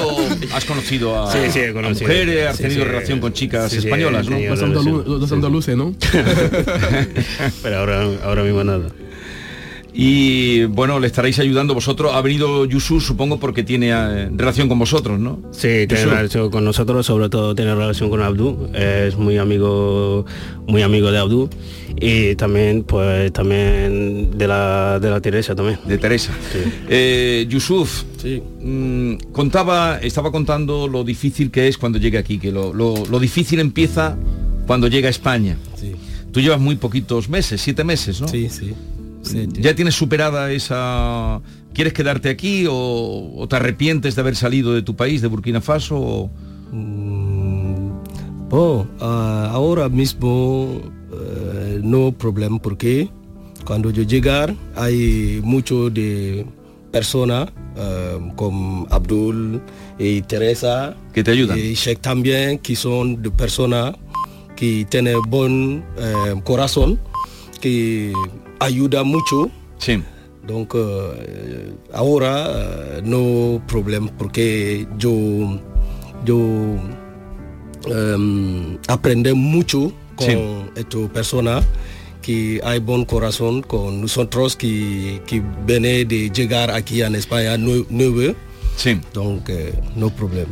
[0.54, 2.08] has conocido a, Sí, sí, he a conocido.
[2.08, 2.88] mujeres, has Sí, tenido sí.
[2.90, 4.36] relación con chicas españolas, ¿no?
[4.36, 5.94] tenido Los andalu- los andaluces, ¿no?
[7.62, 8.88] Pero ahora, ahora mismo nada.
[9.92, 12.12] Y bueno, le estaréis ayudando vosotros.
[12.14, 15.40] Ha venido Yusuf, supongo, porque tiene eh, relación con vosotros, ¿no?
[15.52, 16.10] Sí, tiene Yusuf.
[16.12, 20.24] relación con nosotros, sobre todo tiene relación con Abdú, es muy amigo,
[20.66, 21.50] muy amigo de Abdú
[22.00, 25.78] y también, pues, también de la, de la Teresa también.
[25.86, 26.32] De Teresa.
[26.88, 28.04] Eh, Yusuf,
[28.62, 33.18] mm, contaba, estaba contando lo difícil que es cuando llega aquí, que lo, lo- lo
[33.18, 34.16] difícil empieza
[34.66, 35.56] cuando llega a España.
[36.32, 38.28] Tú llevas muy poquitos meses, siete meses, ¿no?
[38.28, 38.72] Sí, sí.
[39.52, 41.40] ¿Ya tienes superada esa...
[41.72, 45.60] ¿Quieres quedarte aquí o, o te arrepientes de haber salido de tu país, de Burkina
[45.60, 45.96] Faso?
[45.98, 46.30] o-
[48.52, 50.80] Oh, ah, ahora mismo
[51.12, 53.08] eh, no problema porque
[53.64, 56.44] cuando yo llegar hay mucho de
[56.90, 59.60] personas eh, como Abdul
[60.00, 60.96] y Teresa.
[61.12, 61.58] Que te ayudan.
[61.58, 63.94] Y Sheikh también que son de personas
[64.56, 66.98] que tienen buen eh, corazón
[67.60, 68.12] que
[68.60, 70.02] ayuda mucho sí
[70.46, 75.12] donc eh, ahora eh, no problema porque yo
[76.24, 76.38] yo
[77.86, 80.36] em, aprende mucho con Sí.
[80.76, 81.60] esta persona
[82.22, 87.86] que hay buen corazón con nosotros que, que viene de llegar aquí en España nue-
[87.88, 88.34] nueve.
[88.80, 88.98] Sí.
[89.48, 90.48] Eh, no problema.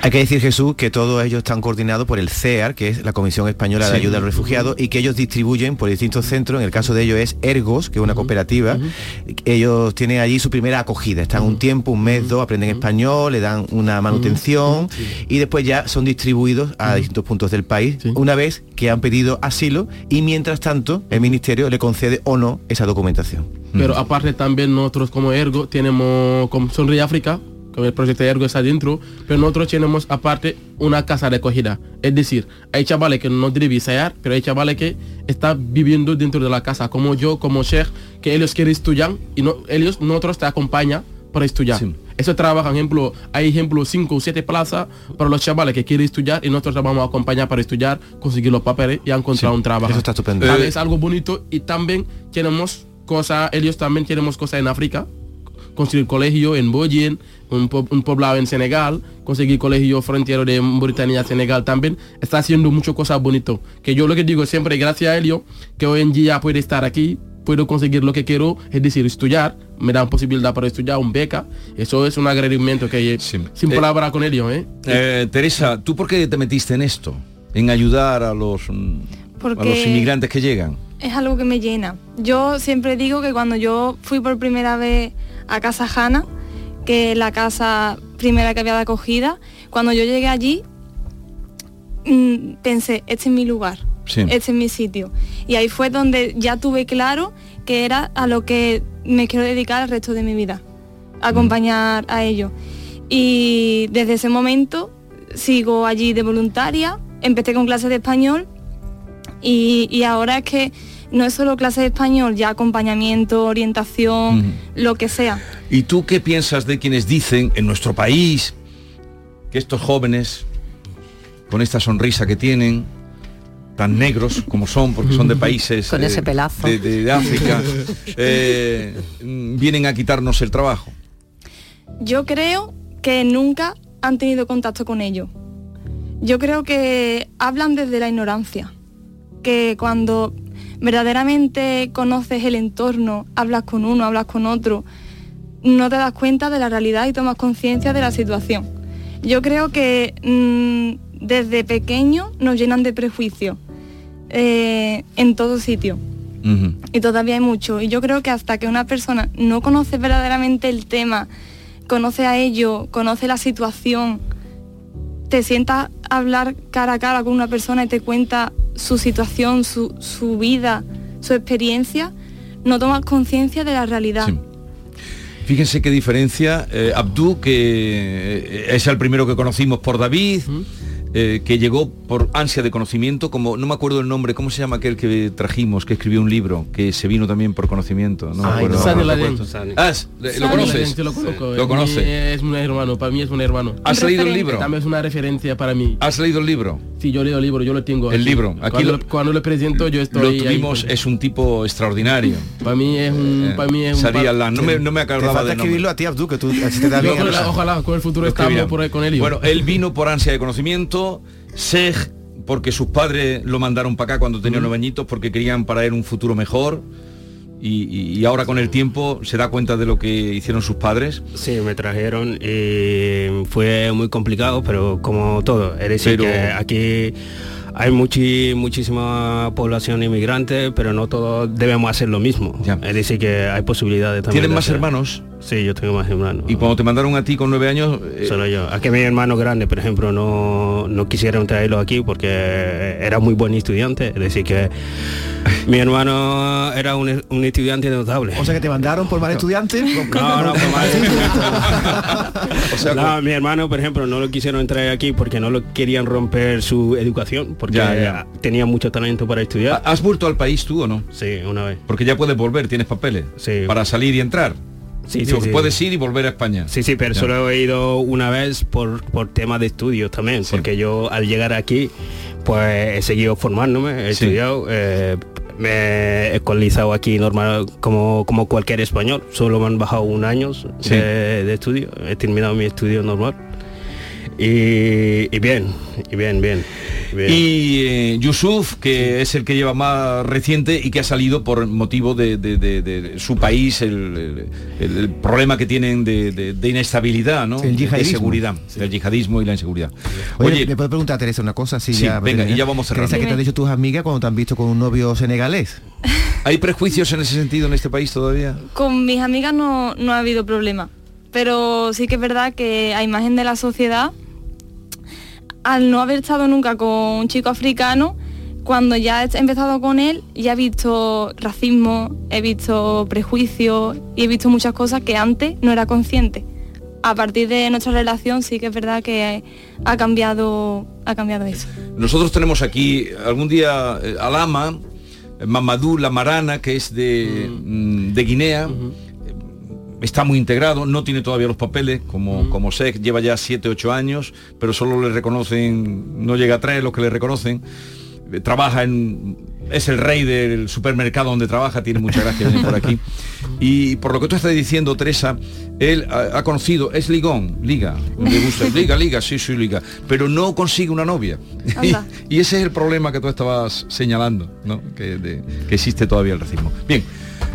[0.00, 3.12] Hay que decir, Jesús, que todos ellos están coordinados por el CEAR, que es la
[3.12, 3.96] Comisión Española de.
[3.96, 6.60] Ayuda a los Refugiados, y que ellos distribuyen por distintos centros.
[6.60, 8.78] En el caso de ellos es Ergos, que es una cooperativa.
[9.44, 11.20] Ellos tienen allí su primera acogida.
[11.20, 14.88] Están un tiempo, un mes, dos, aprenden español, le dan una manutención
[15.28, 19.38] y después ya son distribuidos a distintos puntos del país una vez que han pedido
[19.42, 23.65] asilo y mientras tanto el Ministerio le concede o no esa documentación.
[23.76, 27.40] Pero aparte también nosotros como Ergo tenemos como Sonríe África,
[27.76, 31.78] con el proyecto de Ergo está dentro, pero nosotros tenemos aparte una casa de acogida.
[32.00, 36.42] Es decir, hay chavales que no deben salir, pero hay chavales que están viviendo dentro
[36.42, 37.88] de la casa, como yo, como Sheikh,
[38.22, 41.78] que ellos quieren estudiar y no, ellos, nosotros te acompañan para estudiar.
[42.16, 44.86] Eso trabaja, ejemplo, hay ejemplo 5 o 7 plazas
[45.18, 48.62] para los chavales que quieren estudiar y nosotros vamos a acompañar para estudiar, conseguir los
[48.62, 49.90] papeles y encontrar un trabajo.
[49.90, 50.46] Eso está estupendo.
[50.46, 55.06] También Eh, es algo bonito y también tenemos cosas, ellos también tenemos cosas en África,
[55.74, 57.18] conseguir colegio en Boyen,
[57.50, 62.70] un, po- un poblado en Senegal, conseguir colegio frontero de Mauritania Senegal también, está haciendo
[62.70, 63.60] muchas cosas bonito.
[63.82, 65.44] Que yo lo que digo siempre, gracias a ello,
[65.78, 69.56] que hoy en día puede estar aquí, puedo conseguir lo que quiero, es decir, estudiar,
[69.78, 73.18] me dan posibilidad para estudiar, un beca, eso es un agradecimiento que
[73.52, 74.66] sin Eh, palabra con ellos, ¿eh?
[74.86, 77.14] Eh, Teresa, ¿tú por qué te metiste en esto?
[77.54, 78.96] En ayudar a los, mm,
[79.36, 80.76] a Porque- los inmigrantes que llegan.
[81.00, 81.96] Es algo que me llena.
[82.16, 85.12] Yo siempre digo que cuando yo fui por primera vez
[85.48, 86.24] a Casa Jana,
[86.84, 89.38] que es la casa primera que había de acogida,
[89.70, 90.62] cuando yo llegué allí,
[92.04, 94.22] mm, pensé, este es mi lugar, Sí.
[94.22, 95.10] este es mi sitio.
[95.46, 97.32] Y ahí fue donde ya tuve claro
[97.64, 100.62] que era a lo que me quiero dedicar el resto de mi vida,
[101.20, 102.52] acompañar a ellos.
[103.08, 104.90] Y desde ese momento
[105.34, 108.46] sigo allí de voluntaria, empecé con clases de español
[109.46, 110.72] y, y ahora es que
[111.12, 115.40] no es solo clase de español, ya acompañamiento, orientación, lo que sea.
[115.70, 118.54] ¿Y tú qué piensas de quienes dicen en nuestro país
[119.52, 120.44] que estos jóvenes,
[121.50, 122.84] con esta sonrisa que tienen,
[123.76, 126.66] tan negros como son, porque son de países Con ese pelazo.
[126.66, 127.62] de, de- de África,
[128.16, 130.90] eh, vienen a quitarnos el trabajo?
[132.00, 135.28] Yo creo que nunca han tenido contacto con ellos.
[136.20, 138.72] Yo creo que hablan desde la ignorancia,
[139.46, 140.34] que cuando
[140.80, 144.84] verdaderamente conoces el entorno, hablas con uno, hablas con otro,
[145.62, 148.66] no te das cuenta de la realidad y tomas conciencia de la situación.
[149.22, 153.56] Yo creo que mm, desde pequeño nos llenan de prejuicios
[154.30, 155.96] eh, en todo sitio
[156.92, 157.80] y todavía hay mucho.
[157.80, 161.28] Y yo creo que hasta que una persona no conoce verdaderamente el tema,
[161.86, 164.20] conoce a ello, conoce la situación,
[165.28, 169.64] te sientas a hablar cara a cara con una persona y te cuenta su situación,
[169.64, 170.84] su, su vida,
[171.20, 172.12] su experiencia,
[172.64, 174.28] no tomas conciencia de la realidad.
[175.46, 176.66] Fíjense qué diferencia.
[176.72, 180.42] Eh, Abdú, que eh, es el primero que conocimos por David,
[181.14, 184.58] eh, que llegó por ansia de conocimiento, como no me acuerdo el nombre, ¿cómo se
[184.60, 188.26] llama aquel que trajimos, que escribió un libro, que se vino también por conocimiento?
[188.34, 188.78] No me acuerdo.
[188.78, 189.72] No.
[189.76, 190.08] Ah, es-
[190.40, 190.74] ¿Lo conoces?
[190.74, 191.44] Laden, sí, lo conozco.
[191.46, 192.06] Lo Es mi- conoces.
[192.06, 193.74] Es un hermano, para mí es un hermano.
[193.84, 194.58] ¿Has leído el libro?
[194.58, 195.96] También es una referencia para mí.
[196.00, 196.78] ¿Has leído el libro?
[196.98, 198.10] Sí, yo leo el libro, yo lo tengo.
[198.12, 198.28] El aquí.
[198.30, 200.38] libro, aquí cuando, lo- cuando lo presento yo estoy Lo ahí.
[200.40, 202.36] tuvimos, es un tipo extraordinario.
[202.64, 203.52] Para mí es un...
[203.56, 205.64] Para mí es un par- la- no me, no me Te acordaba falta del nombre.
[205.64, 207.46] escribirlo a ti, Abdú, que tú te da Yo bien con- hablar.
[207.46, 209.18] ojalá con el futuro estamos por ahí con él.
[209.18, 211.20] Bueno, él vino por ansia de conocimiento,
[211.56, 212.12] Sej
[212.46, 215.92] porque sus padres lo mandaron para acá cuando tenía nueve añitos porque querían para él
[215.92, 216.82] un futuro mejor
[217.60, 221.22] y, ahora con el tiempo se da cuenta de lo que hicieron sus padres.
[221.34, 227.14] Sí, me trajeron y fue muy complicado, pero como todo, es decir, Pero- que aquí
[227.74, 232.60] hay muchi- muchísima población inmigrante, pero no todos debemos hacer lo mismo.
[232.82, 234.42] Es decir, que hay posibilidades también.
[234.42, 235.22] ¿Tienen más hacer- hermanos?
[235.46, 236.44] Sí, yo tengo más hermanos.
[236.48, 238.68] Y cuando te mandaron a ti con nueve años, eh, Solo yo.
[238.72, 243.54] Aquí mi hermano grande, por ejemplo, no, no quisieron traerlo aquí porque era muy buen
[243.54, 244.08] estudiante.
[244.08, 244.68] Es decir, que
[245.68, 248.34] mi hermano era un, un estudiante notable.
[248.40, 249.82] O sea que te mandaron por mal estudiante.
[249.82, 250.88] No, no, por mal.
[252.74, 255.72] o sea, No, mi hermano, por ejemplo, no lo quisieron traer aquí porque no lo
[255.72, 258.26] querían romper su educación, porque Ya, ya.
[258.40, 259.80] tenía mucho talento para estudiar.
[259.84, 261.04] ¿has vuelto al país tú o no?
[261.10, 261.78] Sí, una vez.
[261.86, 263.24] Porque ya puedes volver, tienes papeles.
[263.36, 263.62] Sí.
[263.68, 264.54] Para salir y entrar.
[265.06, 265.50] Sí, Digo, sí.
[265.50, 266.66] Puedes ir y volver a España.
[266.68, 267.20] Sí, sí, pero Ya.
[267.20, 271.52] solo he ido una vez por, por tema de estudios también, porque yo al llegar
[271.52, 271.90] aquí,
[272.44, 274.24] pues he seguido formándome, he Sí.
[274.24, 275.16] estudiado, eh,
[275.58, 280.52] me he escolarizado aquí normal como, como cualquier español, solo me han bajado un año
[280.90, 283.34] de estudio, he terminado mi estudio normal.
[284.38, 285.68] Y, y bien,
[286.10, 286.62] y bien, bien.
[287.14, 287.32] bien.
[287.32, 291.66] Y eh, Yusuf, que es el que lleva más reciente y que ha salido por
[291.66, 294.46] motivo de, de- de- de su país, el,
[294.78, 297.62] el- el problema que tienen de, de- de inestabilidad, ¿no?
[297.62, 299.90] El de seguridad, del yihadismo y la inseguridad.
[300.38, 301.80] Oye, Oye, ¿le puedo preguntar a Teresa una cosa?
[301.80, 303.08] Sí, Sí, ya, venga, y ya vamos cerrando.
[303.08, 305.80] Teresa, ¿qué te han dicho tus amigas cuando te han visto con un novio senegalés?
[306.44, 308.58] ¿hay prejuicios en ese sentido en este país todavía?
[308.74, 310.90] Con mis amigas no, no ha habido problema,
[311.32, 314.12] pero sí que es verdad que a imagen de la sociedad,
[315.66, 318.16] al no haber estado nunca con un chico africano,
[318.62, 324.28] cuando ya he empezado con él, ya he visto racismo, he visto prejuicios y he
[324.28, 326.44] visto muchas cosas que antes no era consciente.
[327.02, 329.42] A partir de nuestra relación sí que es verdad que
[329.84, 331.66] ha cambiado, ha cambiado eso.
[331.96, 334.78] Nosotros tenemos aquí algún día eh, al ama,
[335.40, 338.68] eh, Mamadou Lamarana, que es de, mm, de Guinea.
[340.00, 343.92] Está muy integrado, no tiene todavía los papeles, como, como sé, lleva ya 7, 8
[343.92, 347.62] años, pero solo le reconocen, no llega a tres los que le reconocen.
[348.32, 349.36] Eh, Trabaja en.
[349.70, 352.98] es el rey del supermercado donde trabaja, tiene mucha gracia venir por aquí.
[353.58, 355.38] Y por lo que tú estás diciendo, Teresa,
[355.78, 360.28] él ha, ha conocido, es ligón, liga, le gusta, liga, liga, sí, sí, liga, pero
[360.28, 361.38] no consigue una novia.
[362.28, 364.82] Y, ese es el problema que tú estabas señalando, ¿no?
[364.94, 366.70] Que, de- que existe todavía el racismo.
[366.86, 367.02] Bien,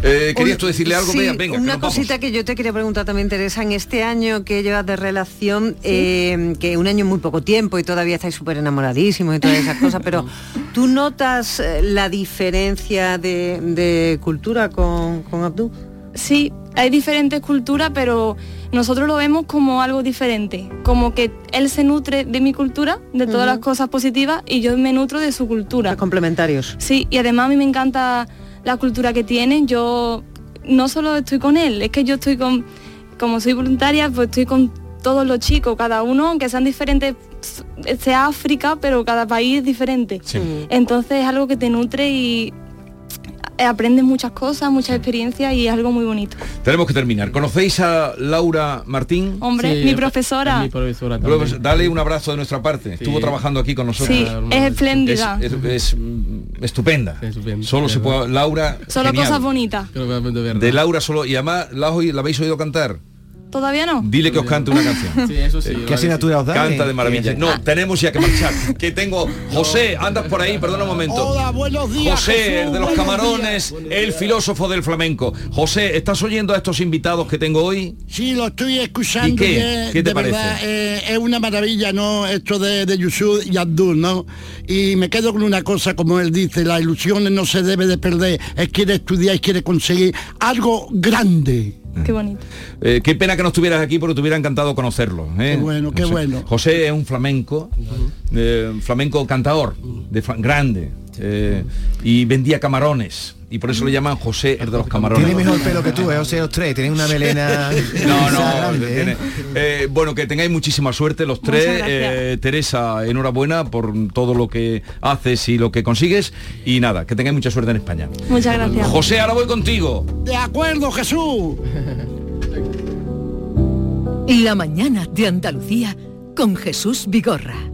[0.03, 1.11] eh, ¿querías tú decirle algo?
[1.11, 1.93] Sí, Venga, venga, que una vamos.
[1.95, 5.75] cosita que yo te quería preguntar también, Teresa, en este año que llevas de relación,
[5.83, 9.57] eh, que un año es muy poco tiempo y todavía estáis súper enamoradísimos y todas
[9.57, 10.25] esas cosas, pero
[10.73, 15.71] ¿tú notas eh, la diferencia de, de cultura con, con Abdú?
[16.13, 18.35] Sí, hay diferentes culturas, pero
[18.71, 23.27] nosotros lo vemos como algo diferente, como que él se nutre de mi cultura, de
[23.27, 25.95] todas las cosas positivas, y yo me nutro de su cultura.
[25.95, 26.75] Complementarios.
[26.79, 28.27] Sí, y además a mí me encanta
[28.63, 29.65] la cultura que tiene.
[29.65, 30.23] Yo
[30.63, 32.65] no solo estoy con él, es que yo estoy con,
[33.19, 34.71] como soy voluntaria, pues estoy con
[35.01, 37.15] todos los chicos, cada uno, aunque sean diferentes,
[37.99, 40.21] sea África, pero cada país es diferente.
[40.23, 40.67] Sí.
[40.69, 42.53] Entonces es algo que te nutre y
[43.57, 46.37] aprendes muchas cosas, muchas experiencias y es algo muy bonito.
[46.63, 47.31] Tenemos que terminar.
[47.31, 49.37] ¿Conocéis a Laura Martín?
[49.39, 50.57] Hombre, Sí, mi es- profesora.
[50.57, 51.61] es mi profesora también.
[51.61, 52.93] Dale un abrazo de nuestra parte.
[52.93, 54.17] Estuvo trabajando aquí con nosotros.
[54.17, 55.37] Sí, es espléndida.
[55.41, 55.97] Es, es- es,
[56.61, 57.17] estupenda.
[57.21, 58.29] Estupenda, Solo se puede.
[58.29, 58.77] Laura.
[58.87, 59.25] Solo genial.
[59.27, 59.87] cosas bonitas.
[59.93, 61.25] De Laura solo.
[61.25, 62.97] Y además, ¿la, la habéis oído cantar?
[63.51, 64.01] ¿Todavía no?
[64.05, 65.27] Dile que os cante una canción.
[65.27, 65.71] Sí, eso sí.
[65.71, 66.55] ¿Qué vale, asignatura os dan?
[66.55, 67.31] Canta Eh, de maravilla.
[67.33, 68.53] eh, No, tenemos ya que marchar.
[68.77, 69.27] Que tengo.
[69.53, 71.27] José, andas por ahí, perdona un momento.
[71.27, 72.17] Hola, buenos días.
[72.19, 75.33] José, Jesús, el de los camarones, el filósofo del flamenco.
[75.51, 77.97] José, ¿estás oyendo a estos invitados que tengo hoy?
[78.07, 79.35] Sí, lo estoy escuchando.
[79.43, 79.51] ¿Y qué?
[79.51, 82.25] y es- ¿Qué te de verdad, eh, es una maravilla, ¿no?
[82.27, 84.25] Esto de, de Yusuf y Abdul, ¿no?
[84.67, 87.97] Y me quedo con una cosa, como él dice, las ilusiones no se debe de
[87.97, 88.39] perder.
[88.55, 91.80] Él quiere estudiar y quiere conseguir algo grande.
[92.05, 92.41] Qué bonito.
[92.81, 95.27] Eh, qué pena que no estuvieras aquí porque te hubiera encantado conocerlo.
[95.39, 95.55] ¿eh?
[95.55, 96.11] Qué bueno, qué José.
[96.13, 96.43] bueno.
[96.45, 97.69] José es un flamenco,
[98.33, 101.63] eh, flamenco cantador, de grande, eh,
[102.03, 103.35] y vendía camarones.
[103.51, 105.25] Y por eso le llaman José el de los camarones.
[105.25, 106.17] Tiene mejor pelo que tú, ¿eh?
[106.17, 107.69] José los tres, tienes una melena.
[108.07, 108.95] No, no, grande, ¿eh?
[108.95, 109.17] tiene-
[109.55, 111.65] eh, bueno, que tengáis muchísima suerte los tres.
[111.67, 116.33] Eh, Teresa, enhorabuena por todo lo que haces y lo que consigues.
[116.65, 118.09] Y nada, que tengáis mucha suerte en España.
[118.29, 118.87] Muchas gracias.
[118.87, 120.05] José, ahora voy contigo.
[120.25, 121.55] De acuerdo, Jesús.
[124.27, 125.95] La mañana de Andalucía
[126.35, 127.70] con Jesús Vigorra.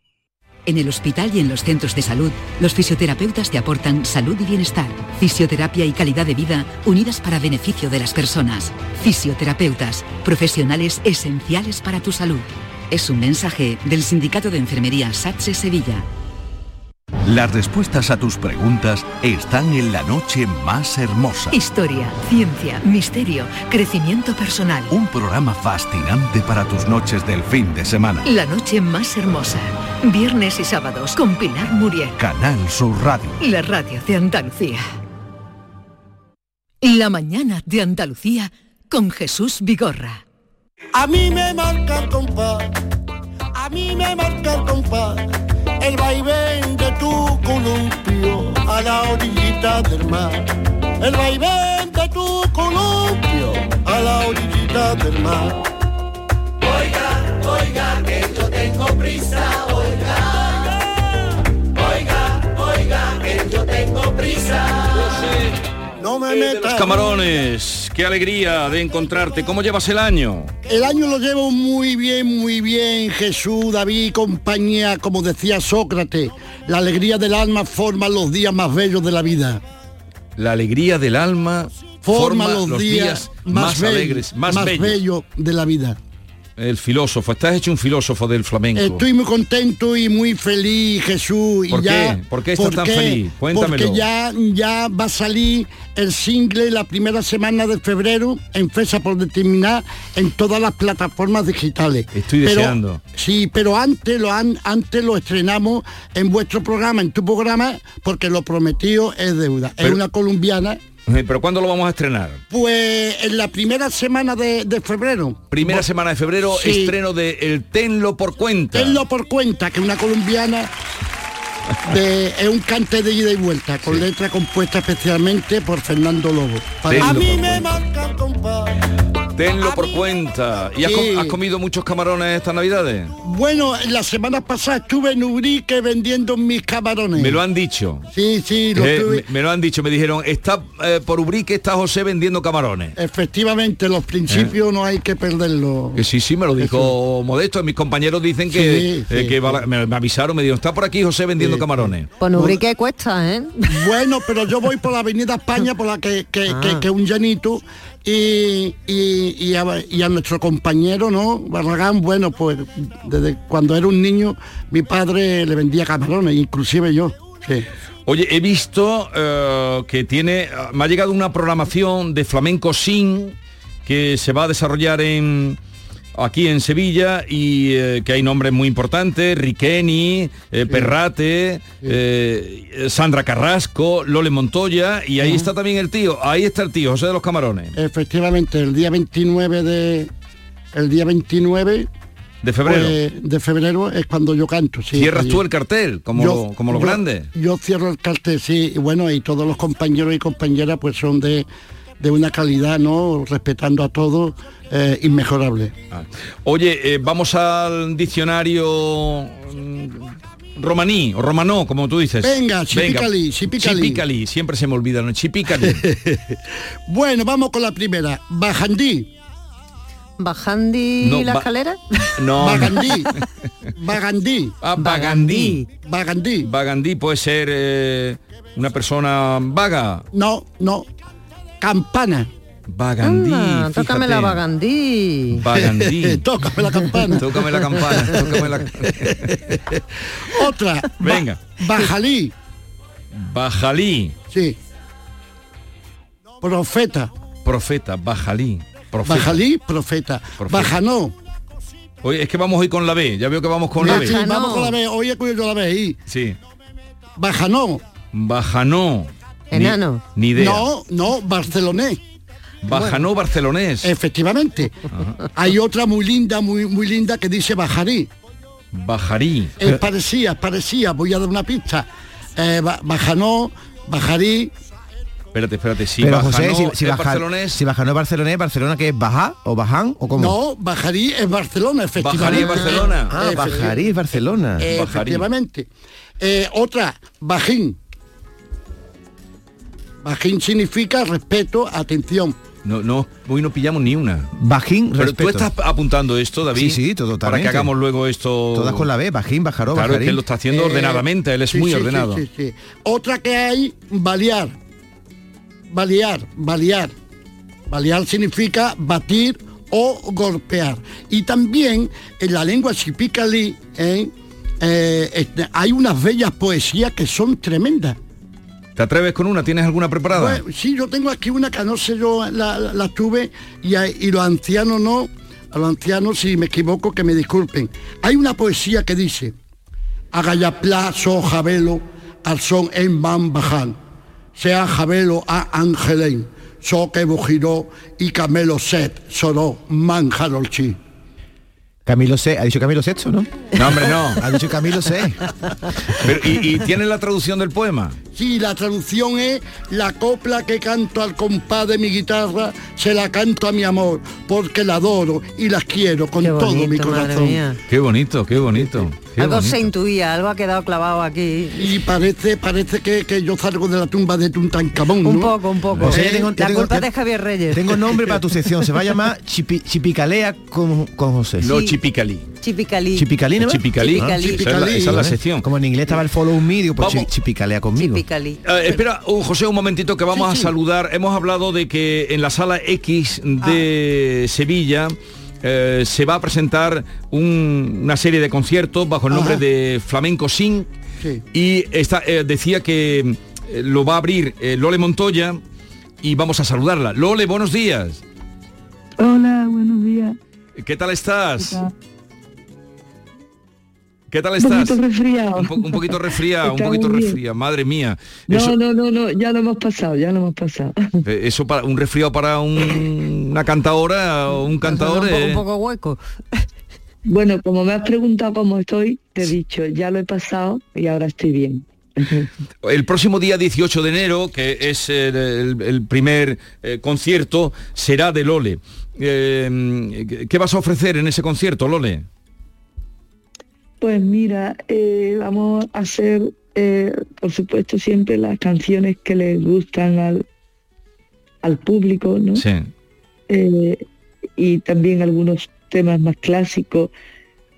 [0.67, 4.45] En el hospital y en los centros de salud, los fisioterapeutas te aportan salud y
[4.45, 4.89] bienestar,
[5.21, 8.73] fisioterapia y calidad de vida unidas para beneficio de las personas.
[9.03, 12.41] Fisioterapeutas, profesionales esenciales para tu salud.
[12.91, 16.05] Es un mensaje del Sindicato de Enfermería SATSE Sevilla.
[17.27, 21.55] Las respuestas a tus preguntas están en la noche más hermosa.
[21.55, 24.83] Historia, ciencia, misterio, crecimiento personal.
[24.91, 28.25] Un programa fascinante para tus noches del fin de semana.
[28.27, 29.59] La noche más hermosa.
[30.05, 32.11] Viernes y sábados con Pilar Muriel.
[32.17, 33.31] Canal Sur Radio.
[33.41, 34.81] La radio de Andalucía.
[36.81, 38.53] La mañana de Andalucía
[38.89, 40.27] con Jesús Vigorra.
[40.93, 42.71] A mí me marca el compás,
[43.55, 45.17] a mí me marca el compás,
[45.81, 50.45] el vaivén de tu columpio a la orillita del mar.
[51.03, 53.53] El vaivén de tu columpio
[53.85, 55.55] a la orillita del mar.
[56.77, 57.09] Oiga,
[57.59, 59.43] oiga, que yo tengo prisa,
[59.75, 60.19] oiga.
[61.91, 62.23] Oiga,
[62.59, 65.76] oiga, que yo tengo prisa.
[66.07, 66.75] No me Eh, de los metas.
[66.75, 69.45] camarones, qué alegría de encontrarte.
[69.45, 70.47] ¿Cómo llevas el año?
[70.71, 76.31] El año lo llevo muy bien, muy bien, Jesús, David y compañía, como decía Sócrates,
[76.69, 79.61] la alegría del alma forma los días más bellos de la vida.
[80.37, 81.67] La alegría del alma
[82.03, 84.79] Forma, los, días, más, alegres, más, bellos.
[84.79, 85.97] bellos de la vida.
[86.57, 88.81] El filósofo, estás hecho un filósofo del flamenco.
[88.81, 91.69] Estoy muy contento y muy feliz, Jesús.
[91.69, 92.23] ¿Por y ya, qué?
[92.31, 92.93] ¿Por qué estás ¿por tan qué?
[92.95, 93.33] feliz?
[93.39, 93.85] Cuéntamelo.
[93.85, 99.01] Porque ya, ya va a salir el single la primera semana de febrero en fecha
[99.01, 99.85] por determinar
[100.15, 102.07] en todas las plataformas digitales.
[102.15, 103.03] Estoy Pero- deseando.
[103.15, 105.85] sí, pero antes lo, han, antes lo estrenamos
[106.15, 109.75] en vuestro programa, en tu programa, porque lo prometido es deuda.
[109.77, 110.79] es una colombiana.
[111.07, 112.31] ¿Pero cuándo lo vamos a estrenar?
[112.51, 115.37] Pues en la primera semana de, de febrero.
[115.49, 116.71] Primera semana de febrero, Sí.
[116.83, 118.79] estreno de El Tenlo por cuenta.
[118.81, 120.69] Tenlo por cuenta que una colombiana
[121.95, 126.59] de- es un cante de ida y vuelta, con letra compuesta especialmente por Fernando Lobo.
[126.83, 128.69] A mí me marca el compás.
[129.37, 130.71] Tenlo por cuenta.
[130.77, 130.97] ¿Y has, Sí.
[130.97, 133.07] com- has comido muchos camarones estas navidades?
[133.25, 137.21] Bueno, la semana pasada estuve en Ubrique vendiendo mis camarones.
[137.21, 138.01] Me lo han dicho.
[138.15, 141.55] Sí, sí, lo Eh, me, me lo han dicho, me dijeron, está eh, por Ubrique
[141.55, 142.93] está José vendiendo camarones.
[142.97, 145.95] Efectivamente, los principios no hay que perderlos.
[145.95, 147.63] Que sí, sí, me lo dijo Modesto.
[147.63, 150.57] Mis compañeros dicen que, Sí, eh, sí, que va la- me, me avisaron, me dijeron,
[150.59, 152.09] está por aquí José vendiendo camarones.
[152.19, 153.43] Con Ubrique cuesta, ¿eh?
[153.87, 156.61] Bueno, pero yo voy por la avenida España, por la que, que, Ah.
[156.63, 157.61] que- que un llanito,
[158.07, 161.41] y, y, a, y a nuestro compañero, ¿no?
[161.41, 162.57] Barragán, bueno, pues
[163.05, 164.37] desde cuando era un niño,
[164.71, 167.13] mi padre le vendía camarones, inclusive yo.
[168.05, 173.35] Oye, he visto eh, que tiene, me ha llegado una programación de flamenco sin
[173.85, 175.59] que se va a desarrollar en
[176.19, 183.23] aquí en Sevilla y eh, que hay nombres muy importantes, Riqueni, eh, Perrate, eh, Sandra
[183.25, 187.13] Carrasco, Lole Montoya y ahí está también el tío, ahí está el tío, José de
[187.13, 187.77] los Camarones.
[187.77, 190.09] Efectivamente, el día 29 de
[190.75, 191.89] el día 29
[192.43, 192.83] De febrero.
[192.83, 194.99] Pues, de febrero es cuando yo canto, sí.
[194.99, 195.31] Cierras allí.
[195.31, 197.25] tú el cartel, como, Yo- lo- como los yo- grandes.
[197.35, 201.19] Yo cierro el cartel, sí, y bueno, y todos los compañeros y compañeras pues son
[201.21, 201.47] de,
[202.01, 203.25] de una calidad, ¿no?
[203.27, 204.35] Respetando a todos,
[204.71, 205.73] eh, inmejorable.
[206.45, 209.89] Oye, eh, vamos al diccionario mm,
[210.61, 212.23] romaní o romanó, como tú dices.
[212.23, 213.81] Venga, chipicalí, chipicalí.
[213.83, 215.13] Chipicalí, siempre se me olvida, ¿no?
[215.13, 215.69] Chipicalí.
[216.89, 218.21] Bueno, vamos con la primera.
[218.31, 219.13] Bajandí.
[220.19, 221.77] ¿Bajandi No, la ba- escalera?
[222.23, 222.47] No.
[222.47, 223.05] Bagandí.
[223.83, 224.53] Bagandí.
[224.63, 225.67] Ah, Bagandí.
[225.89, 226.43] Bagandí.
[226.45, 228.17] Bagandí puede ser eh,
[228.57, 230.03] una persona vaga.
[230.13, 230.85] No, no.
[231.61, 232.27] Campana.
[232.69, 233.31] Bagandí.
[233.33, 235.39] Ah, tócame la bagandí.
[235.43, 236.17] Bagandí.
[236.23, 237.19] Tócame la campana.
[237.19, 238.07] Tócame la campana.
[238.21, 238.61] tócame la-
[240.49, 240.83] Otra.
[240.99, 241.39] Venga.
[241.67, 242.33] Bajalí.
[243.33, 244.13] Bajalí.
[244.35, 244.57] Sí.
[246.41, 247.13] Profeta.
[247.45, 247.97] Profeta.
[247.97, 248.59] Bajalí.
[248.91, 249.15] Profeta.
[249.15, 250.21] Bajalí, profeta.
[250.39, 250.59] Profeta.
[250.63, 251.13] Bajanó.
[252.03, 253.17] Oye, es que vamos hoy con la B.
[253.19, 254.27] Ya veo que vamos con la Sí, B.
[254.27, 254.87] vamos con la B.
[254.89, 255.97] Hoy he cuidado la B ahí.
[256.05, 256.37] Sí.
[257.17, 257.81] Bajanó.
[258.13, 259.07] Bajanó.
[259.51, 260.03] Ni- Enano.
[260.17, 260.45] Ni, idea.
[260.51, 261.99] No, no, barcelonés.
[262.63, 263.85] Bajanó barcelonés.
[263.85, 264.73] Efectivamente.
[265.35, 268.09] Hay otra muy linda, muy, muy linda que dice bajarí.
[268.73, 269.49] Bajarí.
[269.59, 271.87] Es parecía, es parecía, voy a dar una pista.
[272.37, 273.51] Eh, ba- bajanó,
[273.87, 274.51] bajarí.
[275.27, 275.87] Espérate, espérate.
[275.87, 278.89] Si Pero Bajanó José, si, si es baja- barcelonés, si Bajanó es barcelonés, ¿Barcelona que
[278.89, 280.25] es Baja o Baján o cómo?
[280.25, 282.25] No, bajarí es Barcelona, efectivamente.
[282.25, 283.09] Bajarí es Barcelona.
[283.13, 284.59] Ah, Bajarí es Barcelona.
[284.61, 285.69] Eh, efectivamente.
[286.19, 287.77] Eh, otra, bajín.
[290.07, 292.33] Bajín significa respeto, atención.
[292.65, 294.29] no, no, hoy no pillamos ni una.
[294.41, 295.23] Bajín, Pero respeto.
[295.25, 296.61] tú estás apuntando esto, David.
[296.61, 297.49] Sí, sí, todo- Para que totalmente.
[297.49, 298.53] hagamos luego esto.
[298.55, 301.35] Todas con la B, Bajín, Bajaró, Claro, es que él lo está haciendo Eh, ordenadamente,
[301.35, 302.17] él es sí, muy sí, sí, ordenado.
[302.17, 302.53] sí, sí.
[302.85, 304.49] Otra que hay, balear.
[305.73, 306.91] Balear, balear.
[307.69, 309.37] Balear significa batir
[309.71, 310.79] o golpear.
[311.11, 311.91] Y también
[312.21, 314.09] en la lengua chipicalí ¿eh?
[314.61, 317.97] Eh, este, hay unas bellas poesías que son tremendas.
[318.77, 319.43] ¿Te atreves con una?
[319.43, 320.43] ¿Tienes alguna preparada?
[320.53, 323.31] Sí, yo tengo aquí una que no sé yo la, tuve
[323.63, 325.09] y, y los ancianos no,
[325.51, 327.71] a los ancianos si me equivoco que me disculpen.
[328.03, 329.33] Hay una poesía que dice,
[330.13, 331.81] Agayapla so jabelo
[332.25, 333.75] al son en van bajan,
[334.35, 336.29] sea jabelo a angelen,
[336.61, 340.77] so que bujiró y camelo set soró manjarolchi.
[341.87, 343.25] Camilo C, ha dicho Camilo Sexto, ¿no?
[343.57, 344.09] No, hombre, no.
[344.23, 345.15] Ha dicho Camilo C.
[346.05, 347.93] Pero, ¿y, y tienes la traducción del poema?
[348.13, 353.09] Sí, la traducción es la copla que canto al compás de mi guitarra, se la
[353.13, 356.89] canto a mi amor, porque la adoro y la quiero con Qué todo mi bonito,
[356.89, 357.25] corazón.
[357.25, 357.55] mía.
[357.71, 358.91] Qué bonito, qué bonito.
[359.17, 359.51] Qué Algo bonito.
[359.57, 361.49] se intuía, algo ha quedado clavado aquí.
[361.59, 365.09] Y parece, parece que, que yo salgo de la tumba de Tutankamón, ¿no?
[365.11, 365.89] Un poco, un poco.
[365.91, 367.55] Tengo- ya la tengo- culpa es de Javier Reyes.
[367.57, 371.41] Tengo nombre para tu sección, se va a llamar Chipi- Chipicalea con, con José.
[371.43, 371.67] No, Sí.
[371.67, 372.21] chipicalí.
[372.41, 372.97] Chipicalí.
[372.97, 373.49] Chipicalí, ¿no?
[373.49, 373.95] Chipicalí.
[373.95, 374.25] Chipicalí.
[374.37, 375.43] Esa es la, esa es la sección.
[375.43, 377.09] Como en inglés estaba el follow me, digo, pues Vamos.
[377.09, 377.97] chi- chipicalea conmigo.
[377.97, 378.39] Chipicalí.
[378.49, 380.43] Eh, espera, uh, José, un momentito que vamos Sí, a sí.
[380.43, 380.91] saludar.
[380.93, 384.87] Hemos hablado de que en la sala X de Sevilla
[385.49, 389.41] eh, se va a presentar un- una serie de conciertos bajo el nombre Ajá.
[389.41, 390.65] de Flamenco Sing
[391.03, 391.23] Sí.
[391.33, 393.17] y esta, eh, decía que
[393.51, 395.39] eh, lo va a abrir eh, Lole Montoya
[396.03, 396.93] y vamos a saludarla.
[396.95, 398.03] Lole, buenos días.
[398.99, 400.17] Hola, buenos días.
[400.65, 401.51] ¿Qué tal estás?
[401.51, 401.73] tal?
[404.17, 404.67] ¿Qué tal Un estás?
[404.71, 405.37] poquito resfriado.
[405.41, 407.99] Un, po- un poquito resfriada, un poquito resfriada, madre mía.
[408.29, 410.73] No, Eso, no, no, no, ya lo hemos pasado, ya lo hemos pasado.
[411.05, 415.03] eh, eso para un resfriado para un- una cantadora o un cantador.
[415.03, 415.99] un, poco, eh, un poco hueco.
[417.05, 420.87] Bueno, como me has preguntado cómo estoy, te he dicho, ya lo he pasado y
[420.89, 421.65] ahora estoy bien.
[422.63, 428.13] El próximo día 18 de enero, que es el, el- el primer eh, concierto, será
[428.13, 428.59] de Lole.
[428.99, 432.05] Eh, ¿Qué vas a ofrecer en ese concierto, Lole?
[433.79, 439.99] Pues mira, eh, vamos a hacer, eh, por supuesto, siempre las canciones que les gustan
[439.99, 440.27] al,
[441.43, 442.37] al público, ¿no?
[442.37, 442.53] Sí.
[443.29, 443.77] Eh,
[444.35, 446.91] y también algunos temas más clásicos.